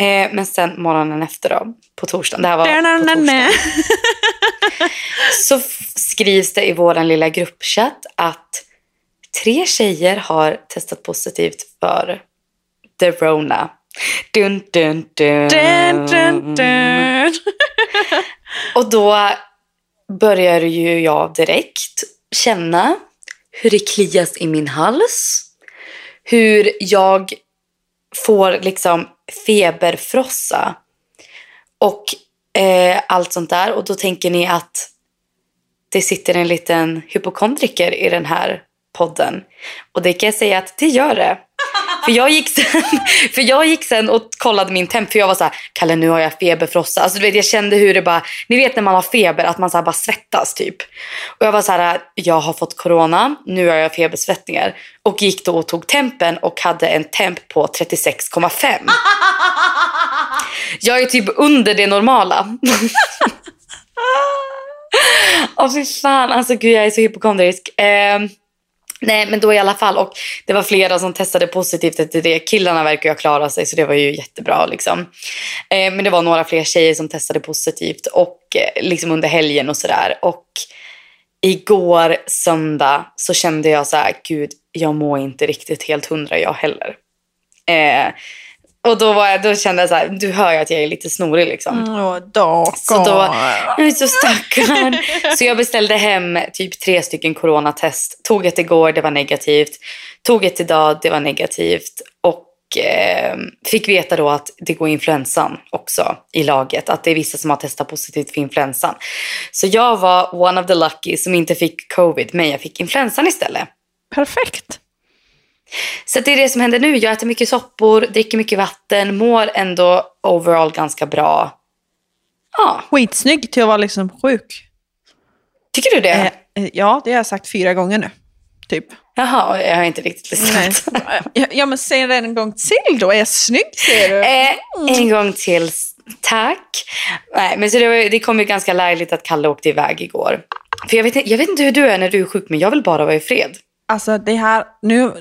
[0.00, 1.66] Eh, men sen morgonen efter då,
[2.00, 2.42] på torsdagen.
[2.42, 3.50] Det här var på torsdagen.
[5.42, 5.60] Så
[5.96, 8.48] skrivs det i vår lilla gruppchatt att
[9.42, 12.22] tre tjejer har testat positivt för
[13.00, 13.70] the Rona.
[14.30, 15.48] Dun, dun, dun.
[15.48, 17.32] Dun, dun, dun.
[18.74, 19.30] Och då
[20.20, 22.96] börjar ju jag direkt känna
[23.50, 25.44] hur det klias i min hals.
[26.24, 27.32] Hur jag
[28.26, 29.08] får liksom
[29.46, 30.76] feberfrossa.
[31.78, 32.04] Och
[32.62, 33.72] eh, allt sånt där.
[33.72, 34.88] Och då tänker ni att
[35.88, 38.62] det sitter en liten hypokondriker i den här
[38.98, 39.42] podden.
[39.94, 41.38] Och det kan jag säga att det gör det.
[42.04, 42.82] För jag gick sen,
[43.34, 45.12] för jag gick sen och kollade min temp.
[45.12, 47.02] För jag var så här, Kalle nu har jag feberfrossa.
[47.02, 49.58] Alltså du vet jag kände hur det bara, ni vet när man har feber att
[49.58, 50.76] man så här bara svettas typ.
[51.38, 54.76] Och jag var så här, jag har fått corona, nu har jag febersvettningar.
[55.02, 58.90] Och gick då och tog tempen och hade en temp på 36,5.
[60.80, 62.46] Jag är typ under det normala.
[65.56, 67.80] Åh fy fan, alltså gud jag är så hypokondrisk.
[67.80, 68.20] Eh,
[69.02, 70.12] nej men då i alla fall, och
[70.46, 72.38] det var flera som testade positivt efter det.
[72.38, 75.00] Killarna verkar ju ha klarat sig så det var ju jättebra liksom.
[75.70, 79.68] Eh, men det var några fler tjejer som testade positivt och eh, liksom under helgen
[79.68, 80.18] och sådär.
[80.22, 80.46] Och
[81.40, 86.52] igår söndag så kände jag så här, gud jag mår inte riktigt helt hundra jag
[86.52, 86.96] heller.
[87.66, 88.12] Eh,
[88.88, 90.86] och då, var jag, då kände jag så här, du hör ju att jag är
[90.86, 91.84] lite snorig liksom.
[92.34, 92.76] Dakan.
[92.76, 93.34] Så då,
[93.78, 94.96] jag är så stackarn.
[95.38, 98.20] Så jag beställde hem typ tre stycken coronatest.
[98.24, 99.70] Tog ett igår, det var negativt.
[100.22, 102.02] Tog ett idag, det var negativt.
[102.20, 103.36] Och eh,
[103.70, 106.88] fick veta då att det går influensan också i laget.
[106.88, 108.94] Att det är vissa som har testat positivt för influensan.
[109.50, 113.26] Så jag var one of the lucky som inte fick covid, men jag fick influensan
[113.26, 113.68] istället.
[114.14, 114.81] Perfekt.
[116.04, 116.96] Så det är det som händer nu.
[116.96, 121.58] Jag äter mycket soppor, dricker mycket vatten, mår ändå overall ganska bra.
[122.58, 124.68] Ja, Skitsnygg till att vara liksom sjuk.
[125.72, 126.10] tycker du det?
[126.10, 128.10] Eh, eh, ja, det har jag sagt fyra gånger nu.
[128.68, 128.84] Typ.
[129.14, 130.84] Jaha, jag har inte riktigt lyssnat.
[131.34, 133.10] Ja, ja, men säg det en gång till då.
[133.12, 134.20] Är jag snygg, säger du?
[134.24, 135.70] Eh, en gång till,
[136.20, 136.84] tack.
[137.36, 140.40] Nej, men så det, var, det kom ju ganska lägligt att Kalle åkte iväg igår.
[140.88, 142.58] För jag vet, inte- jag vet inte hur du är när du är sjuk, men
[142.58, 143.56] jag vill bara vara i fred.
[143.88, 145.12] Alltså det här, nu,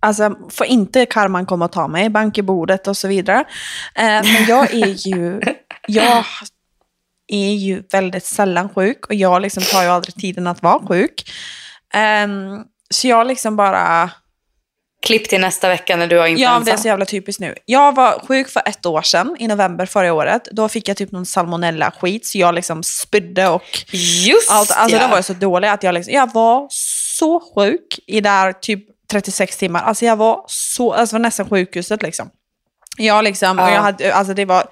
[0.00, 3.44] alltså får inte karman komma och ta mig, bank i bordet och så vidare.
[3.94, 5.40] Eh, men jag är ju,
[5.86, 6.24] jag
[7.28, 11.30] är ju väldigt sällan sjuk och jag liksom tar ju aldrig tiden att vara sjuk.
[11.94, 14.10] Ehm, så jag liksom bara,
[15.02, 16.64] Klipp till nästa vecka när du har ja influensa.
[16.64, 17.54] det är så jävla typiskt nu.
[17.64, 20.48] Jag var sjuk för ett år sedan, i november förra året.
[20.52, 23.62] Då fick jag typ någon salmonella-skit så jag liksom spydde och
[24.26, 24.70] Just allt.
[24.70, 25.02] Alltså ja.
[25.02, 29.56] då var så dålig att jag liksom, jag var så sjuk i där typ 36
[29.56, 29.82] timmar.
[29.82, 32.30] Alltså jag var så, alltså var nästan sjukhuset liksom.
[32.98, 34.64] Jag liksom, och jag hade, alltså det var,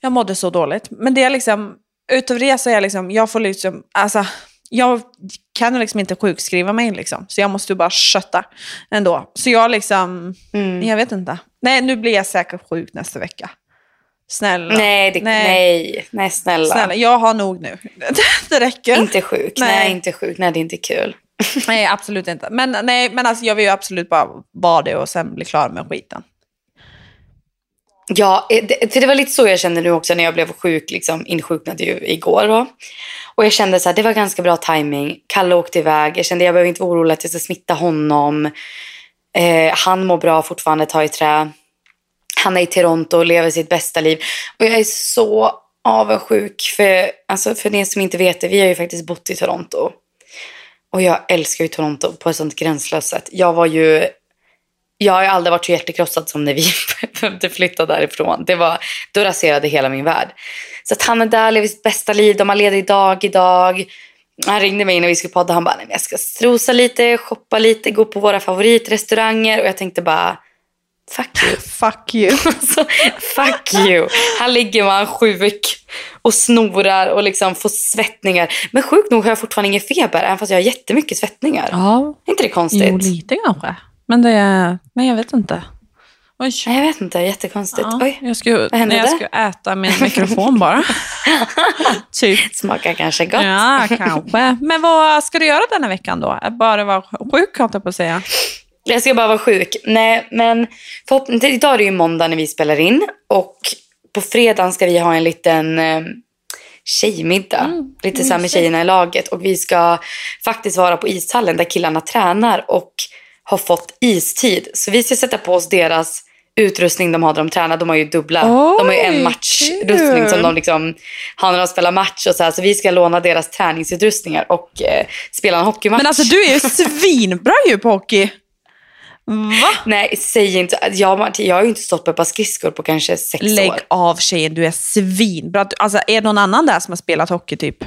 [0.00, 0.88] jag mådde så dåligt.
[0.90, 1.74] Men det är liksom,
[2.12, 4.26] utav det så är jag liksom, jag får liksom, alltså,
[4.70, 5.00] jag
[5.58, 7.26] kan liksom inte sjukskriva mig liksom.
[7.28, 8.44] Så jag måste bara kötta
[8.90, 9.30] ändå.
[9.34, 10.82] Så jag liksom, mm.
[10.82, 11.38] jag vet inte.
[11.62, 13.50] Nej, nu blir jag säkert sjuk nästa vecka.
[14.28, 14.74] Snälla.
[14.74, 15.44] Nej, det, nej.
[15.44, 16.74] nej, nej snälla.
[16.74, 16.94] snälla.
[16.94, 17.78] Jag har nog nu.
[18.48, 18.98] det räcker.
[19.00, 19.52] Inte sjuk.
[19.56, 19.78] Nej.
[19.78, 20.38] nej, inte sjuk.
[20.38, 21.16] Nej, det är inte kul.
[21.68, 22.48] nej, absolut inte.
[22.50, 25.68] Men, nej, men alltså, jag vill ju absolut bara vara det och sen bli klar
[25.68, 26.22] med skiten.
[28.08, 30.90] Ja, eh, det, det, var lite så jag kände nu också när jag blev sjuk,
[30.90, 32.48] liksom, insjuknade ju igår.
[32.48, 32.66] Då.
[33.34, 35.16] Och jag kände så här, det var ganska bra timing.
[35.26, 36.18] Kalle åkte iväg.
[36.18, 38.46] Jag kände jag behöver inte vara orolig att jag ska smitta honom.
[39.36, 41.50] Eh, han mår bra fortfarande, tar i trä.
[42.44, 44.18] Han är i Toronto och lever sitt bästa liv.
[44.58, 45.52] Och jag är så
[45.84, 46.62] avundsjuk.
[46.76, 49.90] För, alltså, för ni som inte vet det, vi har ju faktiskt bott i Toronto.
[50.94, 53.28] Och jag älskar ju Toronto på ett sånt gränslöst sätt.
[53.32, 54.06] Jag var ju
[54.98, 56.64] jag har aldrig varit så hjärtekrossad som när vi
[57.20, 58.44] behövde flytta därifrån.
[58.44, 58.78] Det var,
[59.12, 60.28] då raserade hela min värld.
[60.84, 62.36] Så att han är där, lever sitt bästa liv.
[62.36, 63.84] De har ledig dag idag.
[64.46, 65.54] Han ringde mig när vi skulle podda.
[65.54, 69.60] Han bara, nej, jag ska strosa lite, shoppa lite, gå på våra favoritrestauranger.
[69.60, 70.38] Och jag tänkte bara,
[71.10, 71.56] fuck you.
[71.60, 72.32] fuck you.
[72.32, 72.84] alltså,
[73.36, 74.08] fuck you.
[74.40, 75.84] Han ligger man sjuk
[76.22, 78.48] och snorar och liksom får svettningar.
[78.72, 81.68] Men sjukt nog har jag fortfarande ingen feber, även fast jag har jättemycket svettningar.
[81.72, 82.14] Ja.
[82.26, 82.88] Är inte det konstigt?
[82.90, 83.76] Jo, lite kanske.
[84.06, 84.78] Men det är...
[84.94, 85.62] Nej, jag vet inte.
[86.38, 86.52] Oj.
[86.66, 87.20] Nej, jag vet inte.
[87.20, 87.88] Jättekonstigt.
[87.90, 88.18] Ja, Oj.
[88.22, 90.82] Jag skulle, Vad hände jag skulle äta min mikrofon bara.
[92.12, 92.54] typ.
[92.54, 93.42] Smakar kanske gott.
[93.42, 94.56] Ja, kanske.
[94.60, 96.38] Men vad ska du göra denna veckan då?
[96.50, 98.22] Bara vara sjuk, kan jag på att säga.
[98.84, 99.76] Jag ska bara vara sjuk.
[99.84, 100.66] Nej, men
[101.08, 103.08] förhoppningsvis, idag är det ju måndag när vi spelar in.
[103.28, 103.56] Och
[104.14, 106.02] på fredagen ska vi ha en liten eh,
[106.84, 107.64] tjejmiddag.
[107.64, 109.28] Mm, lite så med tjejerna i laget.
[109.28, 109.98] Och vi ska
[110.44, 112.64] faktiskt vara på ishallen där killarna tränar.
[112.68, 112.92] Och
[113.42, 114.68] har fått istid.
[114.74, 116.22] Så vi ska sätta på oss deras
[116.56, 117.76] utrustning de har när de tränar.
[117.76, 118.42] De har ju dubbla.
[118.44, 120.94] Oj, de har ju en matchrustning som de liksom
[121.36, 122.26] har när de spelar match.
[122.26, 122.50] Och så, här.
[122.50, 125.98] så vi ska låna deras träningsutrustningar och eh, spela en hockeymatch.
[125.98, 126.60] Men alltså du är ju
[127.00, 128.30] svinbra ju på hockey.
[129.26, 129.68] Va?
[129.86, 130.78] Nej, säg inte.
[130.92, 133.74] Jag, jag har ju inte stått på ett par skridskor på kanske sex Lägg år.
[133.74, 135.66] Lägg av tjejen, du är svinbra.
[135.78, 137.84] Alltså, är det någon annan där som har spelat hockey typ?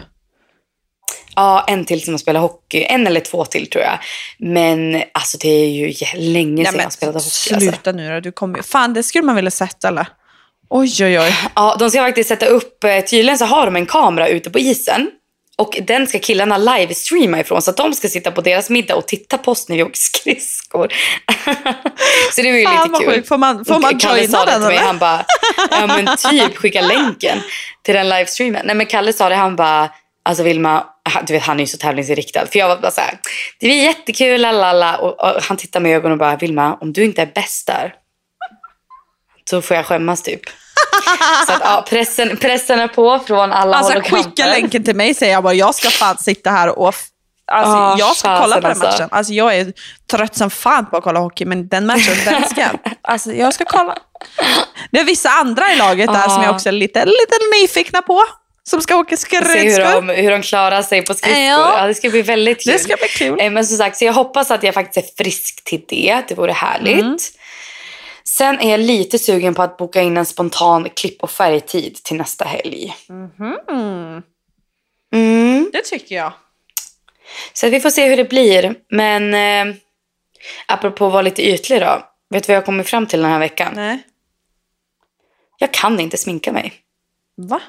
[1.36, 2.84] Ja, en till som har spelat hocky.
[2.84, 4.00] En eller två till tror jag.
[4.38, 7.30] Men alltså det är ju länge sedan jag spelade hockey.
[7.30, 7.91] Sluta alltså.
[7.91, 10.08] nu då, du kommer Fan, det skulle man vilja sett eller?
[10.69, 11.36] Oj, oj, oj.
[11.56, 14.60] Ja, de ska faktiskt sätta upp, eh, tydligen så har de en kamera ute på
[14.60, 15.10] isen.
[15.59, 19.07] Och den ska killarna livestreama ifrån så att de ska sitta på deras middag och
[19.07, 20.87] titta på oss när vi åker skridskor.
[22.35, 23.13] så det var ju Fan, lite kul.
[23.13, 23.27] Sjuk.
[23.27, 25.25] Får man, får man Kalle sa det till mig, han bara,
[25.71, 27.39] ja men typ skicka länken
[27.83, 28.61] till den livestreamen.
[28.65, 29.89] Nej men Kalle sa det, han bara,
[30.27, 30.85] Alltså Vilma,
[31.27, 32.45] du vet han är ju så tävlingsinriktad.
[32.45, 33.19] För jag var bara så här,
[33.59, 34.97] det blir jättekul, lalala.
[34.97, 37.67] Och, och han tittar mig i ögonen och bara, Vilma, om du inte är bäst
[37.67, 37.93] där,
[39.49, 40.41] så får jag skämmas typ.
[41.47, 44.29] Så att, ja, pressen, pressen är på från alla alltså, håll och kanter.
[44.29, 46.95] Skicka länken till mig säger jag bara, jag ska fan sitta här och
[47.51, 48.86] Alltså, oh, jag ska kolla på den alltså.
[48.86, 49.10] matchen.
[49.12, 49.73] Alltså, jag är
[50.12, 52.65] trött som fan på att kolla hockey, men den matchen, den ska
[53.01, 53.97] alltså, jag ska kolla.
[54.91, 56.33] Det är vissa andra i laget där oh.
[56.33, 58.23] som jag också är lite, lite nyfikna på
[58.63, 59.53] som ska åka skridskor.
[59.53, 61.43] Se hur de, hur de klarar sig på skridskor.
[61.43, 61.79] Ja.
[61.79, 61.88] ja.
[61.88, 62.73] det ska bli väldigt kul.
[62.73, 63.39] Det ska bli kul.
[63.39, 66.21] Eh, men som sagt, så jag hoppas att jag faktiskt är frisk till det.
[66.27, 67.01] Det vore härligt.
[67.01, 67.17] Mm.
[68.27, 72.17] Sen är jag lite sugen på att boka in en spontan klipp och färgtid till
[72.17, 72.95] nästa helg.
[73.09, 73.31] Mm.
[75.11, 75.69] Mm.
[75.73, 76.33] Det tycker jag.
[77.53, 78.75] Så vi får se hur det blir.
[78.89, 79.75] Men eh,
[80.67, 82.03] apropå att vara lite ytlig då.
[82.29, 83.73] Vet du vad jag kommer fram till den här veckan?
[83.75, 83.99] Nej.
[85.57, 86.73] Jag kan inte sminka mig.
[87.37, 87.61] Va?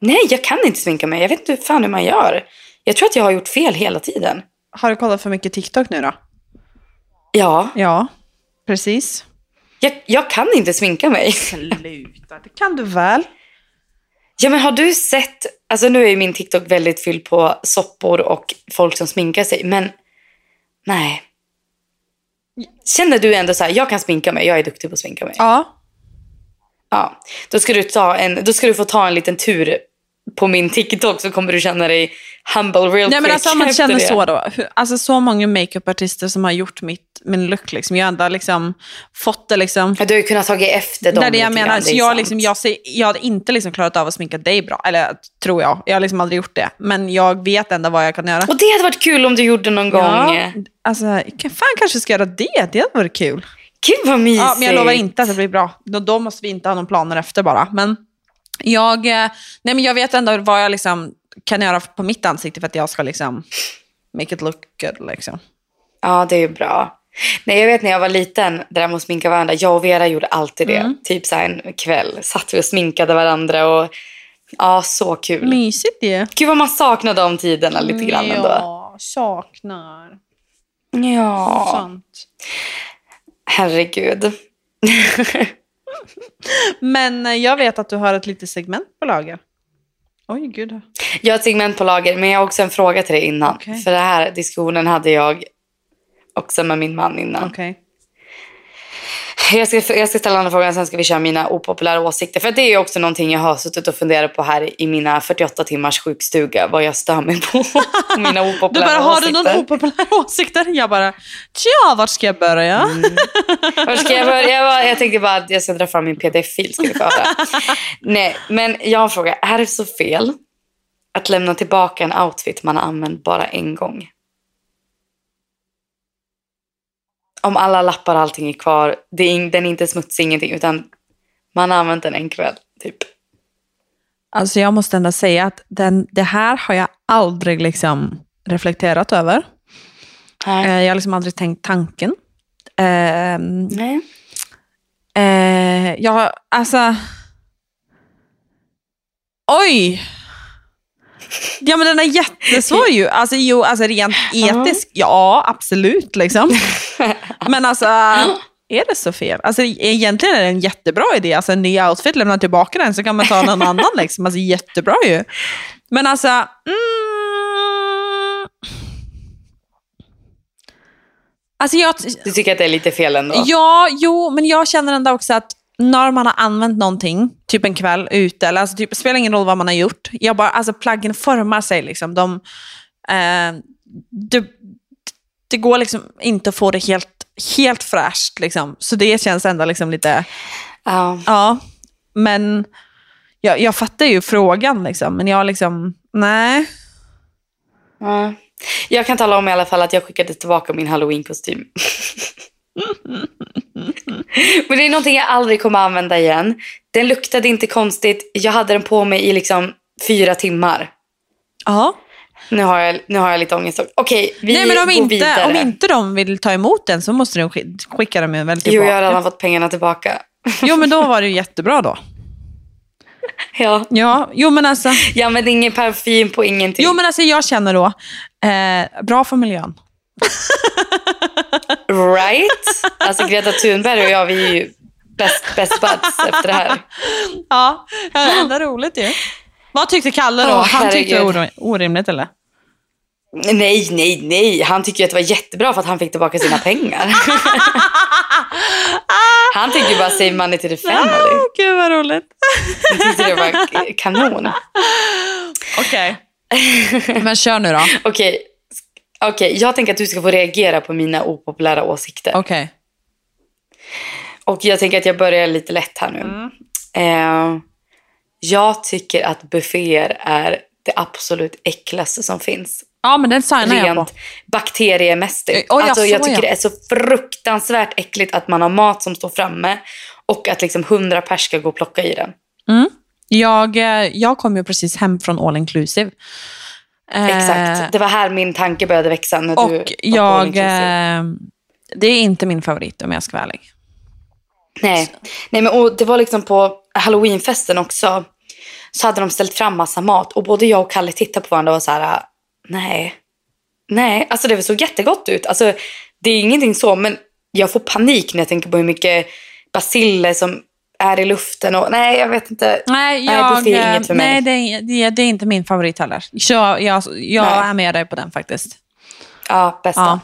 [0.00, 1.22] Nej, jag kan inte sminka mig.
[1.22, 2.48] Jag vet inte fan hur man gör.
[2.84, 4.42] Jag tror att jag har gjort fel hela tiden.
[4.70, 6.12] Har du kollat för mycket TikTok nu då?
[7.32, 7.68] Ja.
[7.74, 8.06] Ja,
[8.66, 9.24] precis.
[9.80, 11.32] Jag, jag kan inte sminka mig.
[11.32, 13.22] Sluta, det kan du väl?
[14.42, 15.46] Ja, men har du sett...
[15.68, 19.64] Alltså nu är ju min TikTok väldigt fylld på soppor och folk som sminkar sig.
[19.64, 19.90] Men
[20.86, 21.22] nej.
[22.84, 25.24] Känner du ändå så här, jag kan sminka mig, jag är duktig på att sminka
[25.24, 25.34] mig?
[25.38, 25.72] Ja.
[26.90, 29.78] Ja, då ska du, ta en, då ska du få ta en liten tur
[30.34, 32.12] på min TikTok så kommer du känna dig
[32.54, 34.00] humble real Nej, men alltså, om man känner det.
[34.00, 34.44] så då.
[34.74, 37.72] Alltså så många makeupartister som har gjort mitt, min look.
[37.72, 37.96] Liksom.
[37.96, 38.74] Jag har ändå liksom
[39.14, 39.96] fått det liksom.
[39.98, 41.20] Ja, du har ju kunnat tagit efter dem.
[41.20, 41.80] Det är det jag menar.
[41.80, 44.80] Så jag, liksom, jag, ser, jag hade inte liksom klarat av att sminka dig bra.
[44.84, 45.12] Eller
[45.42, 45.82] tror jag.
[45.86, 46.70] Jag har liksom aldrig gjort det.
[46.78, 48.44] Men jag vet ändå vad jag kan göra.
[48.48, 50.02] Och det hade varit kul om du gjorde någon gång.
[50.02, 50.52] Ja,
[50.84, 51.04] alltså,
[51.40, 52.68] fan kanske ska göra det.
[52.72, 53.46] Det hade varit kul.
[53.86, 54.42] Gud vad mysigt.
[54.42, 55.70] Ja, men jag lovar inte att det blir bra.
[55.84, 57.68] Då, då måste vi inte ha någon planer efter bara.
[57.72, 57.96] Men
[58.58, 59.30] jag, eh,
[59.62, 61.14] nej, men jag vet ändå vad jag liksom
[61.44, 63.42] kan göra på mitt ansikte för att jag ska liksom
[64.18, 65.38] make it look good liksom.
[66.00, 67.00] Ja, det är bra.
[67.44, 69.54] Nej, jag vet när jag var liten, det där med att sminka varandra.
[69.54, 70.94] Jag och Vera gjorde alltid det.
[71.04, 73.88] Typ så en kväll satt vi och sminkade varandra och
[74.58, 75.48] ja, så kul.
[75.48, 76.26] Mysigt ju.
[76.34, 78.48] Gud vad man saknar de tiderna lite grann ändå.
[78.48, 80.18] Ja, saknar.
[80.90, 82.26] Ja, Sant.
[83.50, 84.32] herregud.
[86.80, 89.38] Men eh, jag vet att du har ett litet segment på lager.
[90.28, 90.80] Oj, gud.
[91.22, 93.54] Jag har ett segment på lager, men jag har också en fråga till dig innan.
[93.54, 93.74] Okej.
[93.74, 95.44] För den här diskussionen hade jag
[96.34, 97.50] också med min man innan.
[97.50, 97.85] Okej.
[99.52, 102.40] Jag ska, jag ska ställa här frågan, sen ska vi köra mina opopulära åsikter.
[102.40, 105.20] För det är ju också någonting jag har suttit och funderat på här i mina
[105.20, 106.68] 48 timmars sjukstuga.
[106.68, 107.64] Vad jag stör mig på.
[108.16, 109.54] mina Du opopulära bara, har du åsikter.
[109.54, 110.66] någon opopulär åsikter?
[110.68, 111.12] Jag bara,
[111.56, 112.88] tja, vart ska jag börja?
[113.76, 114.50] Var ska jag börja?
[114.50, 116.74] Jag, bara, jag tänkte bara att jag ska dra fram min pdf-fil.
[116.74, 117.26] Ska vi få höra.
[118.00, 119.34] Nej, men jag har en fråga.
[119.34, 120.32] Är det så fel
[121.18, 124.08] att lämna tillbaka en outfit man har använt bara en gång?
[127.46, 128.96] Om alla lappar och allting är kvar.
[129.10, 130.52] Det är, den är inte smutsig, ingenting.
[130.52, 130.84] Utan
[131.54, 132.96] man har använt den en kväll, typ.
[134.36, 139.46] Alltså jag måste ändå säga att den, det här har jag aldrig liksom reflekterat över.
[140.46, 140.66] Nej.
[140.66, 142.14] Eh, Jag har liksom aldrig tänkt tanken.
[142.76, 144.00] Ehm, Nej.
[145.14, 146.94] Eh, jag, alltså...
[149.52, 150.02] Oj!
[151.60, 153.08] Ja men den är jättesvår ju.
[153.08, 156.50] Alltså jo, alltså rent etiskt, ja absolut liksom.
[157.48, 157.86] Men alltså,
[158.68, 159.40] är det så fel?
[159.42, 161.32] Alltså egentligen är det en jättebra idé.
[161.32, 164.26] Alltså en ny outfit, lämna tillbaka den så kan man ta någon annan liksom.
[164.26, 165.24] Alltså jättebra ju.
[165.90, 166.46] Men alltså, mm,
[171.58, 173.42] Alltså jag, Du tycker att det är lite fel ändå?
[173.46, 177.74] Ja, jo, men jag känner ändå också att när man har använt någonting, typ en
[177.74, 180.08] kväll ute, eller alltså typ, det spelar ingen roll vad man har gjort.
[180.12, 182.14] Jag bara, alltså plaggen formar sig liksom.
[182.14, 182.34] De,
[183.08, 183.60] eh,
[184.10, 184.44] det,
[185.48, 187.08] det går liksom inte att få det helt,
[187.56, 188.76] helt fräscht liksom.
[188.78, 190.24] Så det känns ändå liksom lite,
[190.84, 191.20] Ja.
[191.26, 191.58] ja.
[192.14, 192.64] Men
[193.40, 196.66] jag, jag fattar ju frågan liksom, men jag liksom, nej.
[198.00, 198.34] Ja.
[198.88, 201.64] Jag kan tala om i alla fall att jag skickade tillbaka min halloween-kostym.
[204.68, 206.60] Men det är någonting jag aldrig kommer använda igen.
[206.90, 208.30] Den luktade inte konstigt.
[208.34, 209.72] Jag hade den på mig i liksom
[210.08, 210.90] fyra timmar.
[211.64, 211.96] Ja.
[212.48, 213.80] Nu har jag, nu har jag lite ångest.
[213.96, 215.44] Okej, vi Nej, men om går inte, vidare.
[215.44, 218.76] om inte de vill ta emot den så måste de sk- skicka dem väl tillbaka.
[218.76, 220.22] Jo, jag har redan fått pengarna tillbaka.
[220.62, 221.98] Jo, men då var det ju jättebra då.
[223.58, 223.84] ja.
[223.90, 226.84] Ja, jo men alltså, Jag använde ingen parfym på ingenting.
[226.84, 227.86] jo, men alltså jag känner då,
[228.48, 229.74] eh, bra för miljön.
[231.88, 232.92] Right?
[232.98, 234.70] Alltså Greta Thunberg och jag, vi är ju
[235.18, 236.78] best, best buds efter det här.
[237.48, 238.18] Ja, det
[238.54, 239.10] är roligt ju.
[239.76, 240.48] Vad tyckte Kalle då?
[240.48, 242.28] Åh, Han tyckte det var orimligt eller?
[243.52, 244.62] Nej, nej, nej.
[244.62, 247.06] Han tycker ju att det var jättebra för att han fick tillbaka sina pengar.
[249.54, 251.12] han tycker ju bara save money to the family.
[251.12, 252.24] Ah, Gud vad roligt.
[252.90, 254.48] Han tyckte det var kanon.
[255.78, 256.16] Okej.
[257.22, 257.80] Men kör nu då.
[258.08, 258.38] Okej,
[259.20, 262.32] Okej, jag tänker att du ska få reagera på mina opopulära åsikter.
[262.36, 262.72] Okej.
[264.44, 266.20] Och jag tänker att jag börjar lite lätt här nu.
[266.20, 266.50] Mm.
[266.94, 267.60] Eh,
[268.50, 272.84] jag tycker att bufféer är det absolut äckligaste som finns.
[273.02, 274.00] Ja, men den signar jag på.
[274.00, 274.14] Rent
[274.46, 275.58] bakteriemässigt.
[275.58, 276.40] Oj, ja, alltså, jag tycker ja.
[276.40, 279.78] det är så fruktansvärt äckligt att man har mat som står framme
[280.26, 282.32] och att liksom hundra pers ska gå och plocka i den.
[283.28, 286.10] Jag, eh, jag kom ju precis hem från All Inclusive.
[287.12, 287.92] Eh, Exakt.
[287.92, 290.56] Det var här min tanke började växa när du Och all jag...
[290.56, 291.24] Eh,
[291.96, 293.60] det är inte min favorit om jag ska vara ärlig.
[294.82, 295.12] Nej,
[295.50, 298.24] Nej men, och det var liksom på halloweenfesten också.
[298.96, 301.72] Så hade de ställt fram massa mat och både jag och Kalle tittade på varandra
[301.72, 302.22] och var så här,
[302.68, 303.14] nej,
[303.88, 305.46] nej, alltså det såg jättegott ut.
[305.46, 305.72] Alltså
[306.20, 307.16] det är ingenting så, men
[307.50, 309.26] jag får panik när jag tänker på hur mycket
[309.72, 310.62] basiller som
[310.98, 312.82] är i luften och nej, jag vet inte.
[312.86, 314.26] Nej, Nej, jag, buffé är inget för mig.
[314.26, 316.24] nej det, är- det, är- det inte min favorit heller.
[316.38, 317.58] Så jag, jag, jag Nej.
[317.70, 318.76] är med dig på den faktiskt.
[319.48, 320.00] Ja, bästa.
[320.00, 320.20] Ja.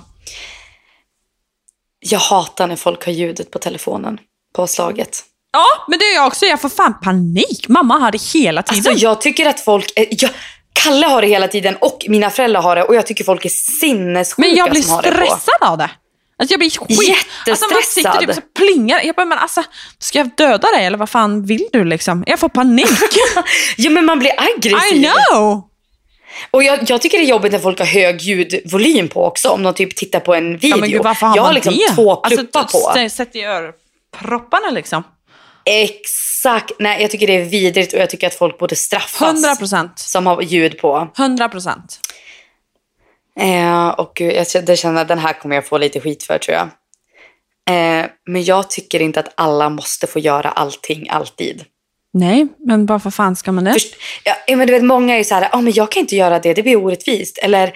[2.01, 4.19] Jag hatar när folk har ljudet på telefonen,
[4.55, 5.23] påslaget.
[5.53, 6.47] Ja, men det är jag också.
[6.47, 7.69] Jag får fan panik.
[7.69, 8.91] Mamma har det hela tiden.
[8.91, 10.31] Alltså jag tycker att folk, är, jag,
[10.73, 13.49] Kalle har det hela tiden och mina föräldrar har det och jag tycker folk är
[13.81, 15.91] sinnessjuka men jag blir har det stressad av det.
[16.39, 17.27] Alltså jag blir skit...
[17.49, 18.21] Alltså man sitter Jättestressad.
[18.21, 19.01] typ så plingar.
[19.05, 19.63] Jag bara, men alltså,
[19.99, 22.25] ska jag döda dig eller vad fan vill du liksom?
[22.27, 22.87] Jag får panik.
[23.77, 24.97] Ja men man blir aggressiv.
[24.97, 25.69] I know!
[26.51, 29.49] Och jag, jag tycker det är jobbigt när folk har hög ljudvolym på också.
[29.49, 30.71] Om de typ tittar på en video.
[30.71, 31.95] Ja, men gud, varför har jag har man liksom det?
[31.95, 33.09] två pluppar alltså, på.
[33.11, 35.03] Sätt i örpropparna liksom.
[35.65, 36.73] Exakt.
[36.79, 39.23] Nej jag tycker det är vidrigt och jag tycker att folk borde straffas.
[39.45, 39.99] 100 procent.
[39.99, 41.09] Som har ljud på.
[41.19, 41.99] 100 procent.
[43.41, 46.57] Eh, och gud, jag känner- att den här kommer jag få lite skit för tror
[46.57, 46.69] jag.
[47.71, 51.65] Eh, men jag tycker inte att alla måste få göra allting alltid.
[52.15, 53.73] Nej, men varför fan ska man det?
[53.73, 53.95] Först,
[54.25, 56.39] ja, men du vet, många är ju så här, ah, men jag kan inte göra
[56.39, 57.39] det, det blir orättvist.
[57.39, 57.73] Eller,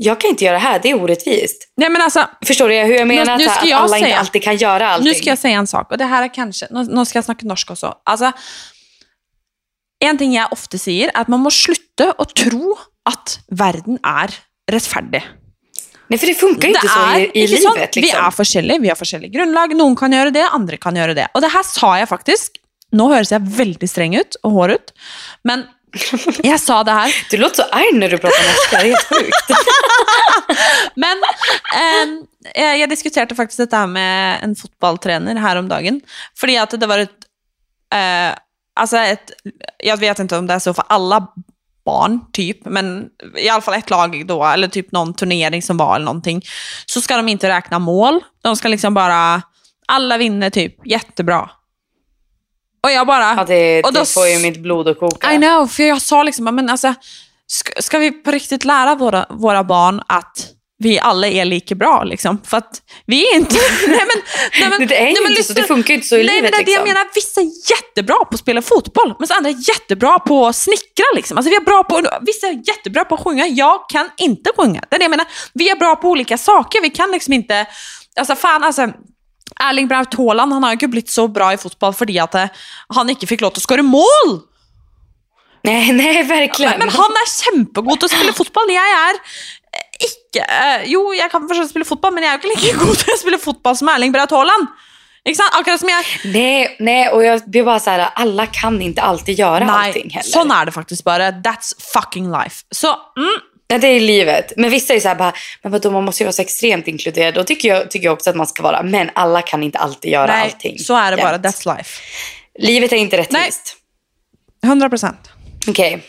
[0.00, 1.68] jag kan inte göra det här, det är orättvist.
[1.76, 3.38] Nej, men alltså, Förstår du hur jag menar?
[3.38, 5.08] nu här, ska att jag alla inte säga- alltid kan göra allting.
[5.12, 7.24] nu ska jag säga en sak, och det här är kanske, nu, nu ska jag
[7.24, 7.94] snacka norsk också.
[8.04, 8.32] Altså,
[10.04, 12.76] en ting jeg ofte sier, er at man må slutte å tro
[13.08, 14.34] at verden er
[14.70, 15.24] rettferdig.
[16.08, 17.62] Nej, för det funkar ju inte så i, i ikke livet.
[17.62, 18.02] sånn, liksom.
[18.02, 19.74] Vi er forskjellige, vi har forskjellig grunnlag.
[19.76, 21.26] Noen kan gjøre det, andre kan gjøre det.
[21.34, 22.56] Og det her sa jeg faktisk.
[22.96, 24.92] Nå høres jeg veldig streng ut og hår ut,
[25.44, 25.66] men
[26.42, 27.14] jeg sa det her.
[27.30, 29.50] Du låter så arg när du pratar norska, det är helt sjukt.
[30.94, 31.22] Men
[31.76, 32.14] ehm,
[32.54, 36.00] jeg, jeg diskuterte faktisk dette her med en fotballtrener her om dagen.
[36.40, 37.28] Fordi at det var et
[37.94, 38.34] eh,
[38.78, 39.32] Altså et
[39.82, 41.18] Jeg vet ikke om det er så for alle
[41.88, 45.94] barn, typ, men i alla fall ett lag då, eller typ någon turnering som var
[45.94, 46.42] eller någonting,
[46.86, 48.20] så ska de inte räkna mål.
[48.42, 49.42] De ska liksom bara,
[49.86, 51.50] alla vinner typ, jättebra.
[52.82, 53.34] Och jag bara...
[53.36, 55.32] Ja, det, och då det får ju mitt blod att koka.
[55.32, 56.94] I know, för jag sa liksom, men alltså,
[57.46, 60.48] ska, ska vi på riktigt lära våra, våra barn att
[60.78, 62.04] vi alla är lika bra?
[62.04, 62.40] Liksom?
[62.44, 63.54] För att vi är inte...
[63.86, 64.22] nej, men,
[64.60, 66.50] nej, men, Det är nej, men inte så, det funkar inte så i nej, livet.
[66.56, 66.88] men det jag liksom.
[66.88, 71.04] menar, vissa är jättebra på att spela fotboll, men andra är jättebra på att snickra.
[71.14, 71.38] Liksom.
[71.38, 74.82] Alltså, vi är bra på, vissa är jättebra på att sjunga, jag kan inte sjunga.
[74.90, 77.66] Det är det jag menar, vi är bra på olika saker, vi kan liksom inte...
[78.20, 78.88] Alltså fan, alltså...
[79.60, 82.48] Erling Braut Haaland han har jo ikke blitt så bra i fotball fordi at eh,
[82.96, 84.34] han ikke fikk lov til å skåre mål.
[85.66, 86.78] Nej, nej, verkligen.
[86.78, 88.70] Men han er kjempegod til å spille fotball.
[88.72, 92.42] Jeg er eh, ikke eh, Jo, jeg kan fortsatt spille fotball, men jeg er jo
[92.44, 94.68] ikke like god til å spille fotball som Erling Braut Haaland.
[95.26, 95.56] Ikke sant?
[95.58, 99.38] Akkurat som jeg Nej, nej, och jag blir bara så här, alla kan inte alltid
[99.38, 100.30] göra allting heller.
[100.30, 101.32] sånn er det faktisk bare.
[101.44, 102.62] That's fucking life.
[102.70, 103.40] Så mm,
[103.70, 104.52] Ja, det är livet.
[104.56, 107.34] Men vissa är så här bara, men vadå, man måste ju vara så extremt inkluderad.
[107.34, 108.82] Då tycker jag, tycker jag också att man ska vara.
[108.82, 110.78] Men alla kan inte alltid göra nei, allting.
[110.78, 111.44] så er det jämt.
[111.44, 112.00] That's life.
[112.58, 113.76] Livet är inte rättvist.
[114.64, 115.30] 100 prosent.
[115.68, 116.02] Okej.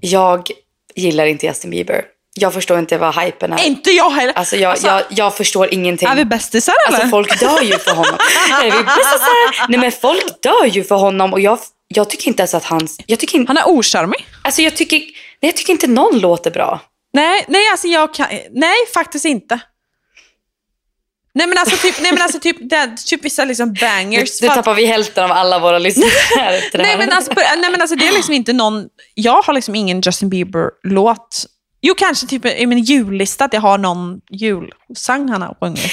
[0.00, 0.48] Jag
[0.94, 2.04] gillar inte Justin Bieber.
[2.34, 3.66] Jag förstår inte vad hypen är.
[3.66, 4.32] Inte jag heller.
[4.32, 6.08] Alltså jag, Alltså, jag, jag förstår ingenting.
[6.08, 6.98] Er vi bästisar eller?
[6.98, 8.18] Alltså folk dör ju för honom.
[8.62, 9.68] är vi bästisar?
[9.68, 11.58] Nej men folk dör ju för honom och jag,
[11.88, 13.00] jag tycker inte ens att hans...
[13.06, 14.26] Jag tycker, inte, Han er ocharmig.
[14.42, 15.02] alltså jag, tycker,
[15.42, 16.80] nej, jag tycker inte någon låter bra.
[17.12, 19.60] Nej, nej, alltså jag kan, nej, faktiskt inte.
[21.34, 24.42] Nej men alltså typ, nej, men alltså, typ, det, typ vissa liksom Nu, bangers.
[24.42, 26.10] nu att- tappar vi hälften av alla våra lyssnare
[26.74, 28.84] Nej men, alltså, nej men alltså det är liksom inte någon,
[29.14, 31.46] jag har liksom ingen Justin Bieber-låt.
[31.80, 35.84] Jo kanske typ i min jullista att jag har någon julsång han har sjungit.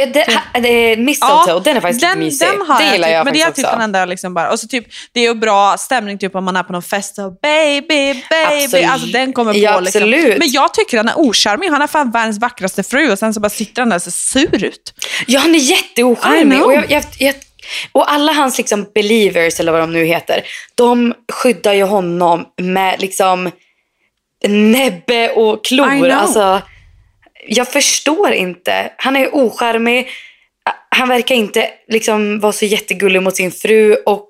[0.00, 2.48] Eh, det, ha- det är Mistletoe, den är faktiskt den, lite mysig.
[2.48, 4.50] Den har det jag, gillar typ, jag men det är typ den enda liksom bara,
[4.52, 7.18] och så typ, det är ju bra stämning typ om man är på någon fest
[7.18, 8.88] och baby, baby, Absolut.
[8.90, 10.10] alltså den kommer på Ja, liksom.
[10.10, 13.40] Men jag tycker han är ocharmig, han är fan världens vackraste fru och sen så
[13.40, 14.94] bara sitter han där och ser sur ut.
[15.26, 16.62] Ja, han är jätteocharmig.
[16.62, 17.34] Och, jag, jag, jag,
[17.92, 20.42] och alla hans liksom believers, eller vad de nu heter,
[20.74, 23.50] de skyddar ju honom med liksom
[24.48, 26.08] näbbe och klor.
[26.08, 26.62] Alltså,
[27.46, 28.92] jag förstår inte.
[28.96, 30.08] Han är ocharmig.
[30.88, 34.28] Han verkar inte liksom vara så jättegullig mot sin fru och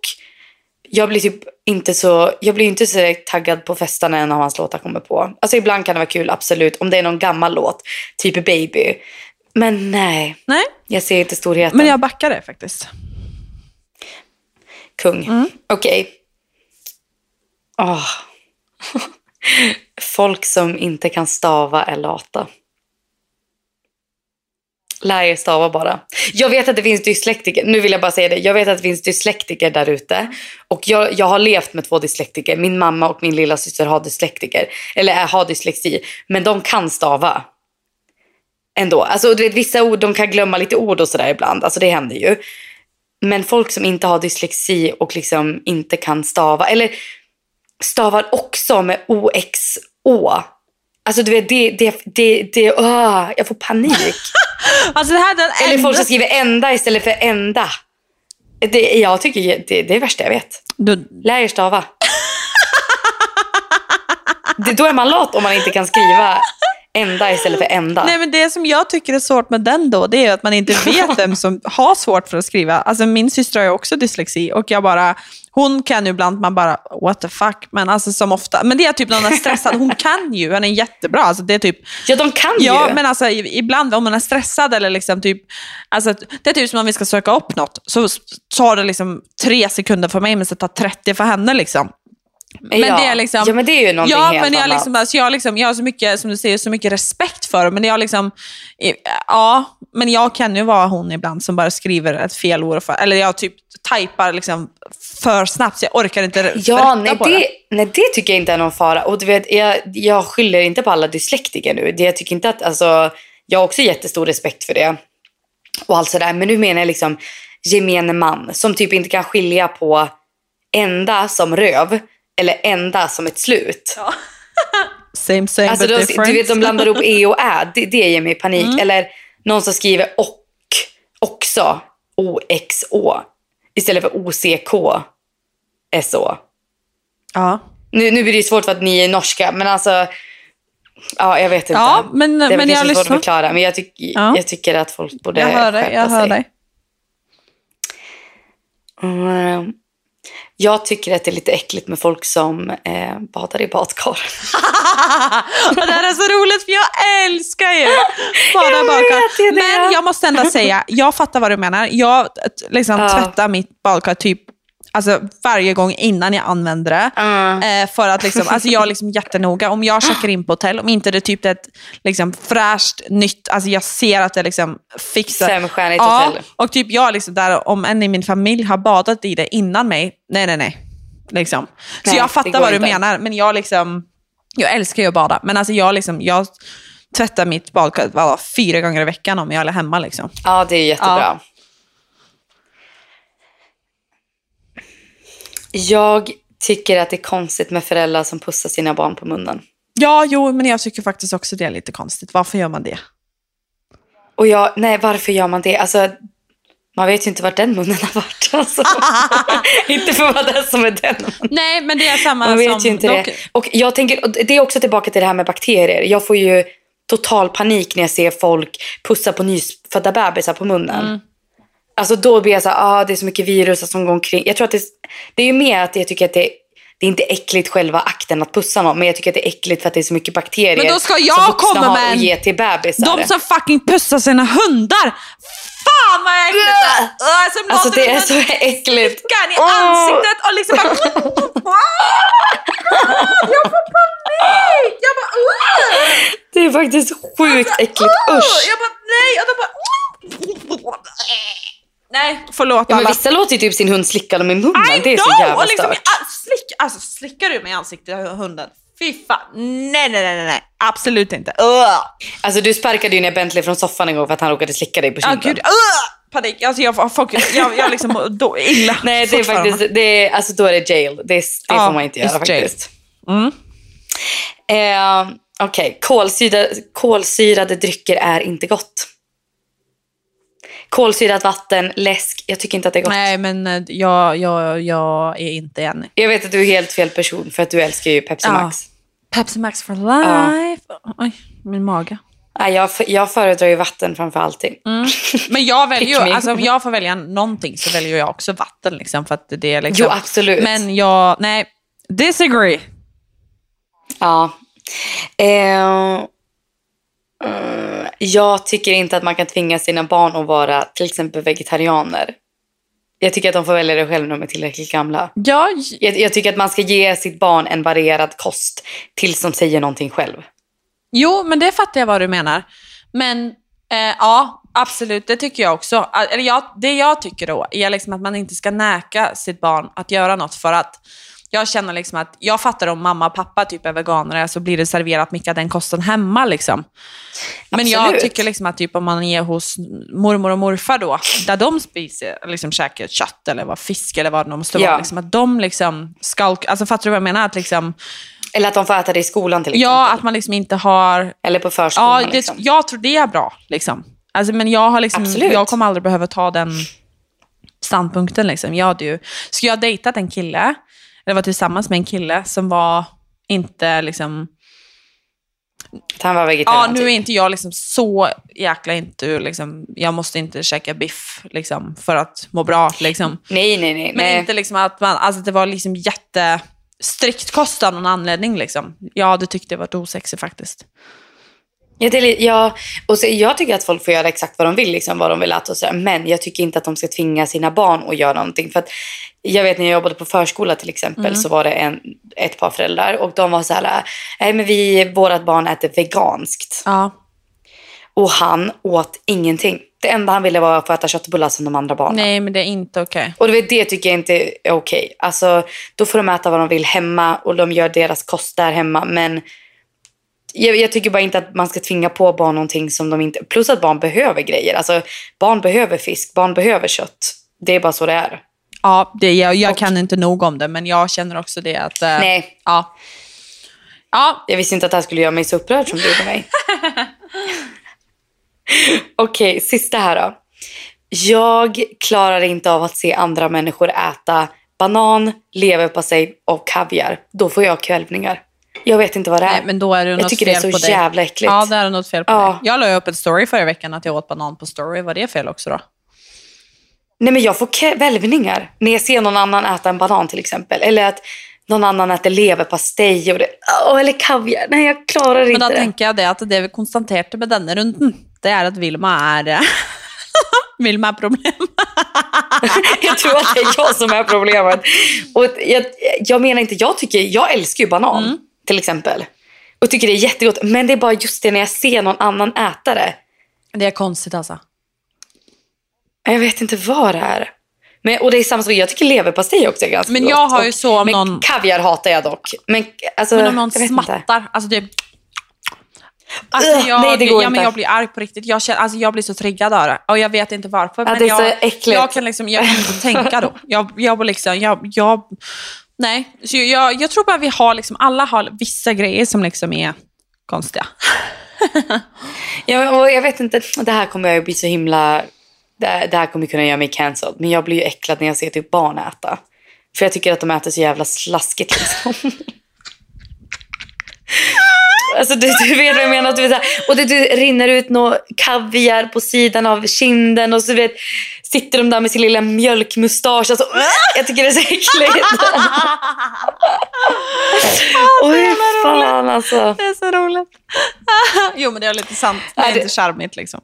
[0.91, 4.79] jag blir typ inte så, jag blir inte så taggad på festarna när hans låtar
[4.79, 5.37] kommer på.
[5.41, 7.83] Alltså ibland kan det vara kul, absolut, om det är någon gammal låt,
[8.17, 8.95] typ Baby.
[9.55, 11.77] Men nej, Nej, jag ser inte storheten.
[11.77, 12.89] men jag backar det faktiskt.
[14.97, 15.25] Kung.
[15.25, 15.51] Mm.
[15.67, 16.11] Okej.
[17.79, 18.07] Åh.
[20.01, 22.47] Folk som inte kan stava är lata.
[25.03, 26.01] Lär er stava bara.
[26.32, 27.64] Jag vet att det finns dyslektiker.
[27.64, 28.36] Nu vill jag bara säga det.
[28.36, 30.28] Jag vet att det finns dyslektiker där ute.
[30.68, 32.57] Och jag, jag har levt med två dyslektiker.
[32.57, 34.68] Min mamma och min lilla syster har dyslektiker.
[34.97, 36.01] Eller är, har dyslexi.
[36.28, 37.45] Men de kan stava.
[38.78, 39.03] Ändå.
[39.03, 41.64] Alltså, du vet, vissa ord, de kan glömma lite ord och sådär ibland.
[41.64, 42.36] Alltså det händer ju.
[43.20, 46.90] Men folk som inte har dyslexi och liksom inte kan stava, eller
[47.83, 50.31] stavar också med OXO.
[51.07, 54.16] Alltså du vet, det, det, det, det åh, jag får panik.
[54.95, 55.83] Alltså Eller enda...
[55.83, 57.68] folk som skriver ända istället för ända.
[58.59, 60.62] Det, jag tycker det, det är det värsta jag vet.
[60.77, 61.85] Du, Lär er stava.
[64.57, 66.39] det, då är man lat om man inte kan skriva
[66.95, 68.05] ända istället för ända.
[68.05, 70.53] Nej, men det som jag tycker är svårt med den då, det är att man
[70.53, 72.74] inte vet vem som har svårt för att skriva.
[72.80, 75.14] Alltså min syster har ju också dyslexi och jag bara,
[75.51, 78.86] hon kan ju ibland, man bara what the fuck, men alltså som ofta, men det
[78.86, 81.59] är typ när hon är stressad, hon kan ju, hon är jättebra, alltså det är
[81.59, 81.76] typ,
[82.09, 82.95] Ja, de kan ja ju.
[82.95, 85.42] men alltså ibland om man är stressad eller liksom typ,
[85.88, 88.09] alltså det är typ som om vi ska söka upp något, så
[88.57, 91.88] tar det liksom tre sekunder för mig, men så tar 30 för henne liksom.
[92.61, 92.96] Men ja.
[92.96, 93.44] det är liksom...
[93.46, 94.76] Ja, men det är ju någonting ja, helt men jag, annat.
[94.76, 97.70] liksom, alltså, jag, liksom, jag har så mycket, som du säger, så mycket respekt för
[97.70, 98.30] men jag liksom,
[99.26, 102.92] ja, men jag kan ju vara hon ibland som bara skriver ett fel ord, för,
[102.92, 103.55] eller jag typ
[103.90, 104.70] typar liksom
[105.22, 108.52] för snabbt så jag orkar inte Ja, nej på det, nej det tycker jag inte
[108.52, 109.05] är någon fara.
[109.05, 111.92] Och du vet, jag, jag skyller inte på alla dyslektiker nu.
[111.92, 113.11] Det, jag tycker inte att, alltså,
[113.46, 114.96] jag har också jättestor respekt för det.
[115.86, 116.32] Och allt sådär.
[116.32, 117.18] Men nu menar jag liksom
[117.62, 120.09] gemene man som typ inte kan skilja på
[120.76, 121.98] ända som röv
[122.41, 123.99] eller ända som ett slut.
[125.12, 126.26] Same same Alltså but de, different.
[126.28, 127.72] du vet, de blandar ihop e och ä.
[127.74, 128.80] Det, det ger mig panik.
[128.80, 129.07] Eller
[129.45, 130.45] någon som skriver och
[131.18, 131.80] också.
[132.16, 133.20] O-X-Å.
[133.74, 135.03] Istället för O-C-K.
[135.91, 136.37] S-Å.
[137.35, 137.59] ja.
[137.93, 140.07] Nu, nu blir det svårt för att ni är norska, men alltså...
[141.16, 141.72] Ja, jag vet inte.
[141.72, 144.37] Ja, men- det är men jag svårt att förklara, men jag, tyck, Ja.
[144.37, 146.28] jag tycker att folk borde jag hör dig, skärpa jag hör sig.
[146.28, 146.45] dig.
[149.03, 149.72] Mm,
[150.57, 154.18] jag tycker att det är lite äckligt med folk som eh, badar i badkar.
[155.75, 156.87] det här är så roligt för jag
[157.27, 157.87] älskar ju
[158.55, 159.55] bada Jag badkar.
[159.55, 161.89] Men jag måste ändå säga, jag fattar vad du menar.
[161.93, 162.29] Jag
[162.70, 163.09] liksom Ja.
[163.09, 164.41] tvättar mitt badkar typ
[164.95, 167.11] alltså, varje gång innan jag använder det.
[167.20, 167.82] Mm.
[167.82, 169.70] Eh, för att liksom, alltså jag är liksom jättenoga.
[169.70, 171.68] Om jag checkar in på hotell, om inte det är typ ett
[172.05, 174.78] liksom, fräscht, nytt, alltså jag ser att det liksom
[175.14, 175.47] fixar.
[175.49, 176.42] Femstjärnigt Ja, hotell.
[176.57, 179.88] och typ jag liksom där, om en i min familj har badat i det innan
[179.88, 180.78] mig, nej nej nej.
[181.30, 181.66] Liksom.
[182.05, 182.88] Så Nej, jag fattar vad du inte.
[182.88, 184.05] menar, men jag liksom,
[184.57, 185.40] jag älskar ju att bada.
[185.42, 186.47] Men alltså jag liksom, jag
[187.16, 190.30] tvättar mitt badkar fyra gånger i veckan om jag är hemma liksom.
[190.45, 191.18] Ja, det är jättebra.
[191.18, 191.40] Ja.
[195.75, 196.31] Jag
[196.66, 199.62] tycker att det är konstigt med föräldrar som pussar sina barn på munnen.
[200.01, 202.35] Ja, jo, men jag tycker faktiskt också det är lite konstigt.
[202.35, 202.99] Varför gör man det?
[204.37, 205.77] Och jag, nej varför gör man det?
[205.77, 206.09] Alltså,
[206.97, 208.51] man vet ju inte vart den munnen har varit.
[208.55, 208.83] Alltså.
[209.89, 211.16] inte för vara den som är den.
[211.51, 212.81] Nej, men det är samma Man vet som...
[212.81, 213.35] ju inte dock- det.
[213.53, 216.03] Och jag tänker, och det är också tillbaka till det här med bakterier.
[216.03, 216.64] Jag får ju
[217.07, 218.77] total panik när jag ser folk
[219.09, 221.07] pussa på nyfödda bebisar på munnen.
[221.07, 221.20] Mm.
[221.97, 224.42] Alltså då blir jag så här, ah, det är så mycket virus som går omkring.
[224.47, 224.82] Jag tror att det,
[225.34, 226.51] det är ju mer att jag tycker att det,
[227.01, 228.99] det är inte äckligt själva akten att pussa någon.
[228.99, 230.86] Men jag tycker att det är äckligt för att det är så mycket bakterier Men
[230.92, 233.16] då ska jag som vuxna komma med en- ge till bebisar.
[233.16, 235.14] De som fucking pussar sina hundar!
[235.84, 237.12] Fan vad äckligt
[237.70, 239.20] Alltså låter det är så äckligt.
[239.20, 240.95] slickan i ansiktet och liksom bara...
[243.55, 244.95] jag får panik!
[245.07, 245.30] Jag bara...
[246.53, 248.12] Det är faktiskt sjukt äckligt.
[248.28, 248.36] Åh!
[248.38, 248.68] Usch.
[248.68, 249.30] Jag bara nej!
[249.40, 249.70] Och de bara...
[252.15, 254.83] Nej, förlåt Ja, men vissa låter ju typ sin hund slicka dem i munnen.
[254.97, 255.41] I det är så know!
[255.41, 256.09] jävla och liksom, stört.
[256.45, 258.69] slick, alltså, slickar du mig i ansiktet hunden?
[258.99, 259.39] Fy fan.
[259.93, 260.62] Nej, nej, nej, nej.
[260.79, 261.53] Absolut inte.
[261.59, 262.01] Ugh.
[262.41, 265.01] Alltså du sparkade ju ner Bentley från soffan en gång för att han råkade slicka
[265.01, 265.41] dig på kinden.
[265.43, 265.59] gud.
[265.59, 266.33] Ugh.
[266.33, 266.62] Panik.
[266.62, 268.97] Alltså, jag, folk, jag, jag liksom då illa.
[269.03, 271.21] Nej, det är faktiskt, det är, alltså då är det jail.
[271.25, 272.91] Det, är, det Ja, får man inte göra faktiskt.
[273.29, 273.53] Mm.
[274.69, 279.09] Eh, Okej, kolsyrade, kolsyrade drycker är inte gott.
[280.95, 283.12] Kolsyrat vatten, läsk, jag tycker inte att det är gott.
[283.12, 286.11] Nej, men eh, jag, jag, jag är inte enig.
[286.14, 288.53] Jag vet att du är helt fel person för att du älskar ju Pepsi Ja.
[288.53, 288.86] Max.
[289.30, 290.82] Pepsi Max for life.
[291.18, 291.32] Oj,
[291.64, 292.18] min mage.
[292.59, 294.74] Nej, jag, jag föredrar ju vatten framför allting.
[295.49, 298.95] Men jag väljer ju, alltså om jag får välja någonting så väljer jag också vatten
[298.95, 300.07] liksom för att det är liksom.
[300.11, 300.64] Jo, absolut.
[300.64, 301.66] Men jag, nej,
[302.09, 302.80] disagree.
[304.18, 304.51] Ja.
[305.38, 306.26] Eh, mm,
[308.18, 312.34] jag tycker inte att man kan tvinga sina barn att vara till exempel vegetarianer.
[313.18, 315.30] Jag tycker att de får välja det själv när de är tillräckligt gamla.
[315.34, 315.68] Ja,
[316.01, 319.80] Jag, jag tycker att man ska ge sitt barn en varierad kost tills de säger
[319.80, 320.42] någonting själv.
[321.12, 322.62] Jo, men det fattar jag vad du menar.
[323.12, 323.47] Men
[323.92, 326.09] eh, ja, absolut, det tycker jag också.
[326.30, 329.90] Eller jag, det jag tycker då är liksom att man inte ska näka sitt barn
[329.97, 331.01] att göra något för att
[331.55, 334.76] jag känner liksom att, jag fattar om mamma och pappa typ är veganer så blir
[334.76, 336.84] det serverat mycket av den kosten hemma liksom.
[337.70, 339.74] Men jag tycker liksom att typ om man är hos
[340.14, 344.46] mormor och morfar då, där de spiser, liksom käkar kött eller vad fisk eller vad
[344.50, 344.96] det måste vara, Ja.
[344.96, 347.44] liksom, att de liksom skalk, alltså fattar du vad jag menar?
[347.46, 347.94] Att liksom,
[348.52, 349.82] Eller att de får äta det i skolan till exempel.
[349.82, 352.11] ja, att man liksom inte har Eller på förskolan.
[352.22, 352.57] Ja, det, liksom.
[352.59, 353.52] jag tror det är bra.
[353.68, 354.05] Liksom.
[354.32, 355.52] Alltså, men jag, har liksom, Absolut.
[355.52, 356.70] jag kommer aldrig behöva ta den
[357.84, 358.46] standpunkten.
[358.46, 358.74] Liksom.
[358.74, 359.18] Jag hade ju,
[359.50, 360.74] skulle jag ha dejtat en kille,
[361.27, 363.05] eller var tillsammans med en kille som var
[363.49, 364.49] inte liksom...
[366.22, 366.95] Han var Ja, vegetarian.
[366.95, 367.16] nu är typ.
[367.16, 369.39] inte jag liksom så jäkla inte...
[369.39, 372.91] Liksom, jag måste inte käka biff liksom, för att må bra.
[373.01, 373.39] Liksom.
[373.51, 374.12] Nej, nej, nej.
[374.14, 374.39] Men nej.
[374.39, 376.61] inte liksom att man, alltså det var liksom jätte
[377.01, 378.57] strikt kost av någon anledning.
[378.57, 378.97] Liksom.
[379.14, 380.87] Jag hade tyckt det var osexigt faktiskt.
[382.05, 382.76] Ja, det ja,
[383.07, 385.40] och så, jag tycker att folk får göra exakt vad de vill, liksom, vad de
[385.40, 385.92] vill äta och sådär.
[385.92, 388.70] Men jag tycker inte att de ska tvinga sina barn att göra någonting.
[388.70, 388.88] För att
[389.42, 392.00] jag vet när jag jobbade på förskola till exempel så var det en,
[392.36, 394.05] ett par föräldrar och de var så här,
[394.40, 396.82] nej men vi, vårat barn äter veganskt.
[396.84, 397.11] Ja.
[398.14, 399.80] Och han åt ingenting.
[400.02, 402.16] Det enda han ville var att få äta köttbullar som de andra barnen.
[402.16, 403.34] Nej, men det är inte okej.
[403.38, 405.14] Och du vet, det tycker jag inte är okej.
[405.18, 405.62] Alltså,
[405.94, 409.05] då får de äta vad de vill hemma och de gör deras kost där hemma.
[409.05, 409.40] Men
[410.57, 413.44] jag, jag tycker bara inte att man ska tvinga på barn någonting som de inte...
[413.44, 414.74] Plus att barn behöver grejer.
[414.74, 415.02] Alltså,
[415.40, 417.34] barn behöver fisk, barn behöver kött.
[417.66, 418.42] Det är bara så det är.
[418.82, 421.76] Ja, det, jag, jag Och- kan inte nog om det, men jag känner också det
[421.76, 422.02] att...
[422.02, 422.96] eh, Nej, Ja.
[424.11, 426.24] Ja, jag visste inte att det här skulle göra mig så upprörd som det gjorde
[426.24, 426.44] mig.
[429.16, 430.38] Okej, sista här då.
[431.09, 434.48] Jag klarar inte av att se andra människor äta
[434.78, 437.20] banan, leverpastej och kaviar.
[437.32, 438.42] Då får jag kvällningar.
[438.85, 439.51] Jag vet inte vad det är.
[439.53, 441.51] nej, men då är det jag tycker fel det är så jävla äckligt.
[441.53, 442.47] Ja, det är något fel på Ja.
[442.49, 442.59] dig.
[442.62, 445.03] Jag la upp ett story förra veckan att jag åt banan på story.
[445.03, 445.81] Var det fel också då?
[447.20, 450.83] Nej men jag får kvällningar när jag ser någon annan äta en banan till exempel.
[450.83, 451.18] Eller att
[451.68, 453.47] någon annan äter leverpastej och det,
[453.91, 454.66] Åh, eller kaviar.
[454.70, 455.77] Nej jag klarar Men inte det.
[455.77, 459.61] tenker jeg det at det vi konstaterte med denne runden, det er at Vilma eh,
[460.79, 461.53] Vilma er problem.
[463.03, 464.81] jag tror att det är jag som är problemet.
[465.35, 465.85] Och jag,
[466.20, 468.39] jag menar inte, jag tycker, jag älskar ju banan Mm.
[468.67, 469.25] Till exempel.
[469.79, 470.59] Och tycker det är jättegott.
[470.62, 473.15] Men det är bara just det när jag ser någon annan äta det.
[473.73, 474.59] Det er konstigt, altså.
[476.23, 477.51] Jag vet inte vad det är.
[478.03, 480.31] Men, och det är samma sak, jag tycker leverpastej också är ganska Men gott.
[480.31, 482.49] jag har ju så om men någon- kaviar hatar jag dock.
[482.67, 482.85] Men,
[483.17, 483.89] alltså, Men om någon vet inte.
[483.89, 484.85] smattar, alltså det...
[486.51, 487.65] Alltså jag, nej, det går ja, men inte.
[487.65, 488.47] jag blir arg på riktigt.
[488.47, 489.99] Jag, känner, alltså jag blir så triggad av det.
[490.09, 491.03] Och jag vet inte varför.
[491.03, 491.87] Ja, men det är så jag, äckligt.
[491.87, 493.53] jag, kan liksom, jag kan inte tänka då.
[493.62, 495.23] Jag, jag, liksom, jag, jag,
[495.99, 499.72] nej, så jag, jag tror bara vi har, liksom, alla har vissa grejer som liksom
[499.72, 499.95] är
[500.47, 500.86] konstiga.
[502.66, 505.22] Ja, och jag vet inte, det här kommer jag bli så himla...
[505.80, 507.34] Det det här kommer kunna göra mig cancelled.
[507.38, 509.38] Men jag blir ju äcklad när jag ser typ barn äta.
[509.99, 512.30] För jag tycker att de äter så jävla slaskigt liksom.
[515.18, 516.32] Alltså du, du vet vad jag menar.
[516.32, 520.74] Du vet, och det, du rinner ut någon kaviar på sidan av kinden och så
[520.74, 520.92] vet,
[521.61, 523.50] sitter de där med sin lilla mjölkmustasch.
[523.50, 523.66] Alltså,
[524.16, 525.26] jag tycker det är så äckligt.
[528.22, 529.74] Oj, fan alltså.
[529.78, 530.48] Det är så roligt.
[531.57, 532.42] jo, men det är lite sant.
[532.55, 533.61] Det är det- inte charmigt liksom.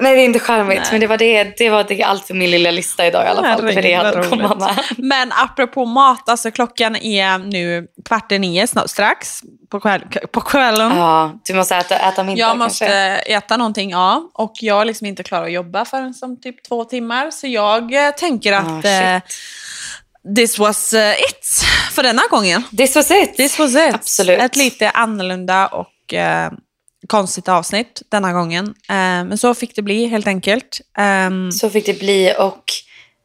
[0.00, 0.82] Nej, det är inte charmigt.
[0.90, 3.42] Men det var, det, det var det allt för min lilla lista idag i alla
[3.42, 3.72] fall.
[3.72, 4.84] för det jag hade att Herregud, komma med.
[4.98, 10.02] Men apropå mat, alltså klockan är nu kvart i nio snart, strax på, kväll,
[10.32, 10.96] på kvällen.
[10.96, 13.34] Ja, du måste äta, äta middag Jag måste kanske.
[13.34, 14.30] äta någonting, ja.
[14.34, 17.30] Och jag är liksom inte klar att jobba förrän som typ två timmar.
[17.30, 18.84] Så jag eh, tänker att Ah, shit.
[18.84, 21.46] eh, this was eh, it
[21.92, 22.62] för denna gången.
[22.76, 23.36] This was it.
[23.36, 23.94] This was it.
[23.94, 24.40] Absolut.
[24.40, 26.50] Ett lite annorlunda och eh,
[27.06, 28.64] konstigt avsnitt denna gången.
[28.66, 30.80] Eh, men så fick det bli helt enkelt.
[30.98, 32.64] Ehm, Så fick det bli och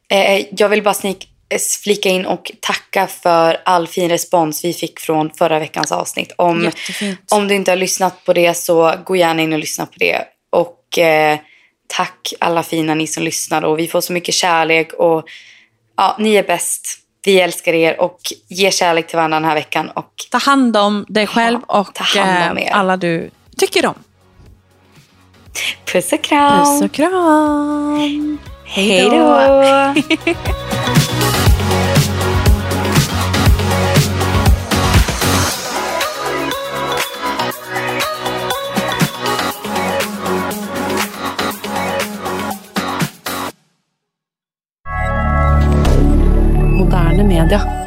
[0.09, 4.73] eh, jag vill bara snik, eh, flika in och tacka för all fin respons vi
[4.73, 6.31] fick från förra veckans avsnitt.
[6.37, 7.19] Om, Jättefint.
[7.31, 10.23] om du inte har lyssnat på det så gå gärna in och lyssna på det.
[10.49, 11.39] Och eh,
[11.87, 15.23] tack alla fina ni som lyssnar och vi får så mycket kärlek och
[15.97, 16.99] ja, ni är bäst.
[17.25, 21.05] Vi älskar er och ge kärlek till varandra den här veckan och Ta hand om
[21.09, 23.95] dig själv och ta hand om eh, alla du tycker om.
[25.91, 26.65] puss och kram.
[26.65, 28.37] Puss och kram.
[28.65, 29.13] Hej då.
[46.77, 47.86] Moderne media.